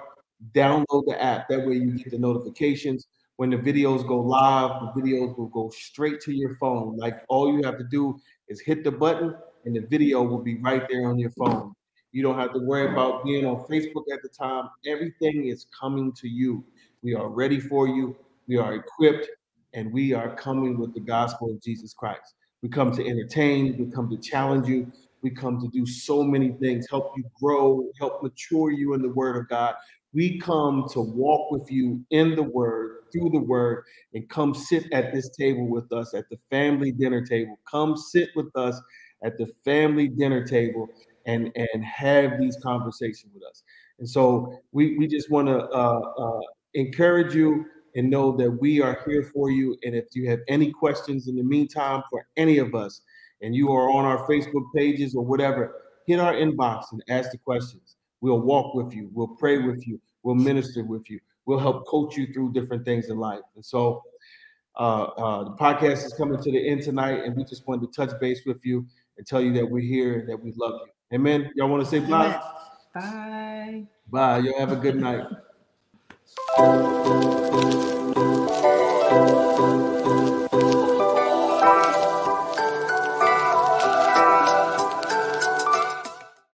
download 0.54 1.06
the 1.08 1.18
app. 1.20 1.50
That 1.50 1.66
way 1.66 1.74
you 1.74 1.98
get 1.98 2.12
the 2.12 2.20
notifications. 2.20 3.08
When 3.38 3.50
the 3.50 3.58
videos 3.58 4.08
go 4.08 4.20
live, 4.20 4.80
the 4.94 5.02
videos 5.02 5.36
will 5.40 5.48
go 5.48 5.72
straight 5.72 6.22
to 6.22 6.32
your 6.32 6.56
phone. 6.58 6.98
Like 6.98 7.18
all 7.30 7.52
you 7.52 7.64
have 7.64 7.80
to 7.80 7.84
do 7.90 8.16
is 8.48 8.62
hit 8.62 8.84
the 8.84 8.92
button 8.92 9.34
and 9.66 9.76
the 9.76 9.82
video 9.82 10.22
will 10.22 10.44
be 10.44 10.60
right 10.60 10.84
there 10.88 11.10
on 11.10 11.18
your 11.18 11.32
phone. 11.32 11.74
You 12.12 12.24
don't 12.24 12.38
have 12.38 12.54
to 12.54 12.60
worry 12.60 12.92
about 12.92 13.26
being 13.26 13.46
on 13.46 13.66
Facebook 13.70 14.04
at 14.14 14.22
the 14.24 14.30
time. 14.30 14.70
Everything 14.86 15.48
is 15.48 15.68
coming 15.78 16.14
to 16.14 16.28
you. 16.28 16.64
We 17.04 17.14
are 17.14 17.30
ready 17.30 17.60
for 17.60 17.88
you. 17.88 18.16
We 18.48 18.58
are 18.58 18.76
equipped 18.76 19.30
and 19.74 19.92
we 19.92 20.14
are 20.14 20.36
coming 20.36 20.78
with 20.78 20.94
the 20.94 21.02
gospel 21.02 21.52
of 21.52 21.62
Jesus 21.62 21.94
Christ. 21.94 22.36
We 22.64 22.70
come 22.70 22.92
to 22.96 23.06
entertain, 23.06 23.78
we 23.78 23.92
come 23.92 24.10
to 24.10 24.18
challenge 24.18 24.68
you, 24.68 24.92
we 25.22 25.30
come 25.30 25.60
to 25.62 25.68
do 25.68 25.86
so 25.86 26.24
many 26.24 26.52
things, 26.54 26.88
help 26.90 27.14
you 27.18 27.24
grow, 27.40 27.86
help 28.00 28.24
mature 28.24 28.72
you 28.72 28.94
in 28.94 29.02
the 29.02 29.10
word 29.10 29.38
of 29.38 29.48
God. 29.50 29.76
We 30.14 30.40
come 30.40 30.88
to 30.92 31.02
walk 31.02 31.52
with 31.52 31.70
you 31.70 32.04
in 32.12 32.36
the 32.36 32.44
word, 32.44 33.04
through 33.12 33.30
the 33.32 33.40
word, 33.40 33.84
and 34.14 34.28
come 34.30 34.54
sit 34.54 34.92
at 34.92 35.14
this 35.14 35.30
table 35.36 35.68
with 35.68 35.92
us 35.92 36.14
at 36.14 36.30
the 36.30 36.38
family 36.50 36.92
dinner 36.92 37.26
table. 37.26 37.60
Come 37.70 37.96
sit 37.98 38.30
with 38.36 38.56
us 38.56 38.82
at 39.24 39.38
the 39.38 39.48
family 39.66 40.08
dinner 40.08 40.46
table 40.46 40.88
and, 41.28 41.52
and 41.56 41.86
have 41.86 42.40
these 42.40 42.58
conversations 42.64 43.32
with 43.34 43.44
us. 43.44 43.62
And 44.00 44.10
so 44.10 44.58
we, 44.72 44.98
we 44.98 45.08
just 45.08 45.30
want 45.30 45.48
to 45.48 45.68
uh, 45.70 46.00
uh, 46.00 46.40
encourage 46.74 47.36
you 47.36 47.66
and 47.96 48.10
know 48.10 48.36
that 48.38 48.50
we 48.50 48.82
are 48.82 49.02
here 49.06 49.24
for 49.34 49.52
you. 49.52 49.78
And 49.84 49.96
if 49.96 50.06
you 50.14 50.30
have 50.30 50.40
any 50.48 50.72
questions 50.72 51.28
in 51.28 51.36
the 51.36 51.44
meantime 51.44 52.02
for 52.10 52.26
any 52.38 52.58
of 52.58 52.74
us, 52.74 53.02
and 53.42 53.56
you 53.56 53.72
are 53.72 53.90
on 53.92 54.06
our 54.06 54.28
Facebook 54.28 54.66
pages 54.76 55.16
or 55.16 55.24
whatever, 55.24 55.76
hit 56.08 56.20
our 56.20 56.34
inbox 56.34 56.86
and 56.92 57.04
ask 57.10 57.32
the 57.32 57.38
questions. 57.38 57.98
We'll 58.22 58.42
walk 58.42 58.74
with 58.74 58.94
you. 58.94 59.10
We'll 59.14 59.36
pray 59.40 59.60
with 59.60 59.88
you. 59.88 60.00
We'll 60.24 60.36
minister 60.36 60.84
with 60.84 61.10
you. 61.10 61.20
We'll 61.46 61.60
help 61.60 61.86
coach 61.88 62.18
you 62.18 62.28
through 62.34 62.54
different 62.54 62.84
things 62.84 63.10
in 63.10 63.18
life. 63.18 63.42
And 63.56 63.64
so 63.64 64.02
uh, 64.80 65.04
uh, 65.04 65.44
the 65.46 65.52
podcast 65.52 66.06
is 66.06 66.14
coming 66.18 66.42
to 66.42 66.52
the 66.52 66.68
end 66.68 66.82
tonight, 66.82 67.24
and 67.24 67.36
we 67.36 67.44
just 67.44 67.68
wanted 67.68 67.92
to 67.92 68.06
touch 68.06 68.20
base 68.20 68.42
with 68.46 68.66
you 68.66 68.86
and 69.18 69.26
tell 69.26 69.42
you 69.42 69.54
that 69.54 69.70
we're 69.70 69.82
here 69.82 70.20
and 70.20 70.30
that 70.30 70.38
we 70.38 70.52
love 70.58 70.82
you. 70.86 70.92
Amen. 71.14 71.52
Y'all 71.56 71.70
want 71.70 71.84
to 71.84 71.90
say 71.90 72.00
bye? 72.00 72.40
Bye. 72.94 73.88
Bye. 74.10 74.38
Y'all 74.40 74.60
have 74.60 74.72
a 74.72 74.76
good 74.76 74.96
night. 74.96 75.26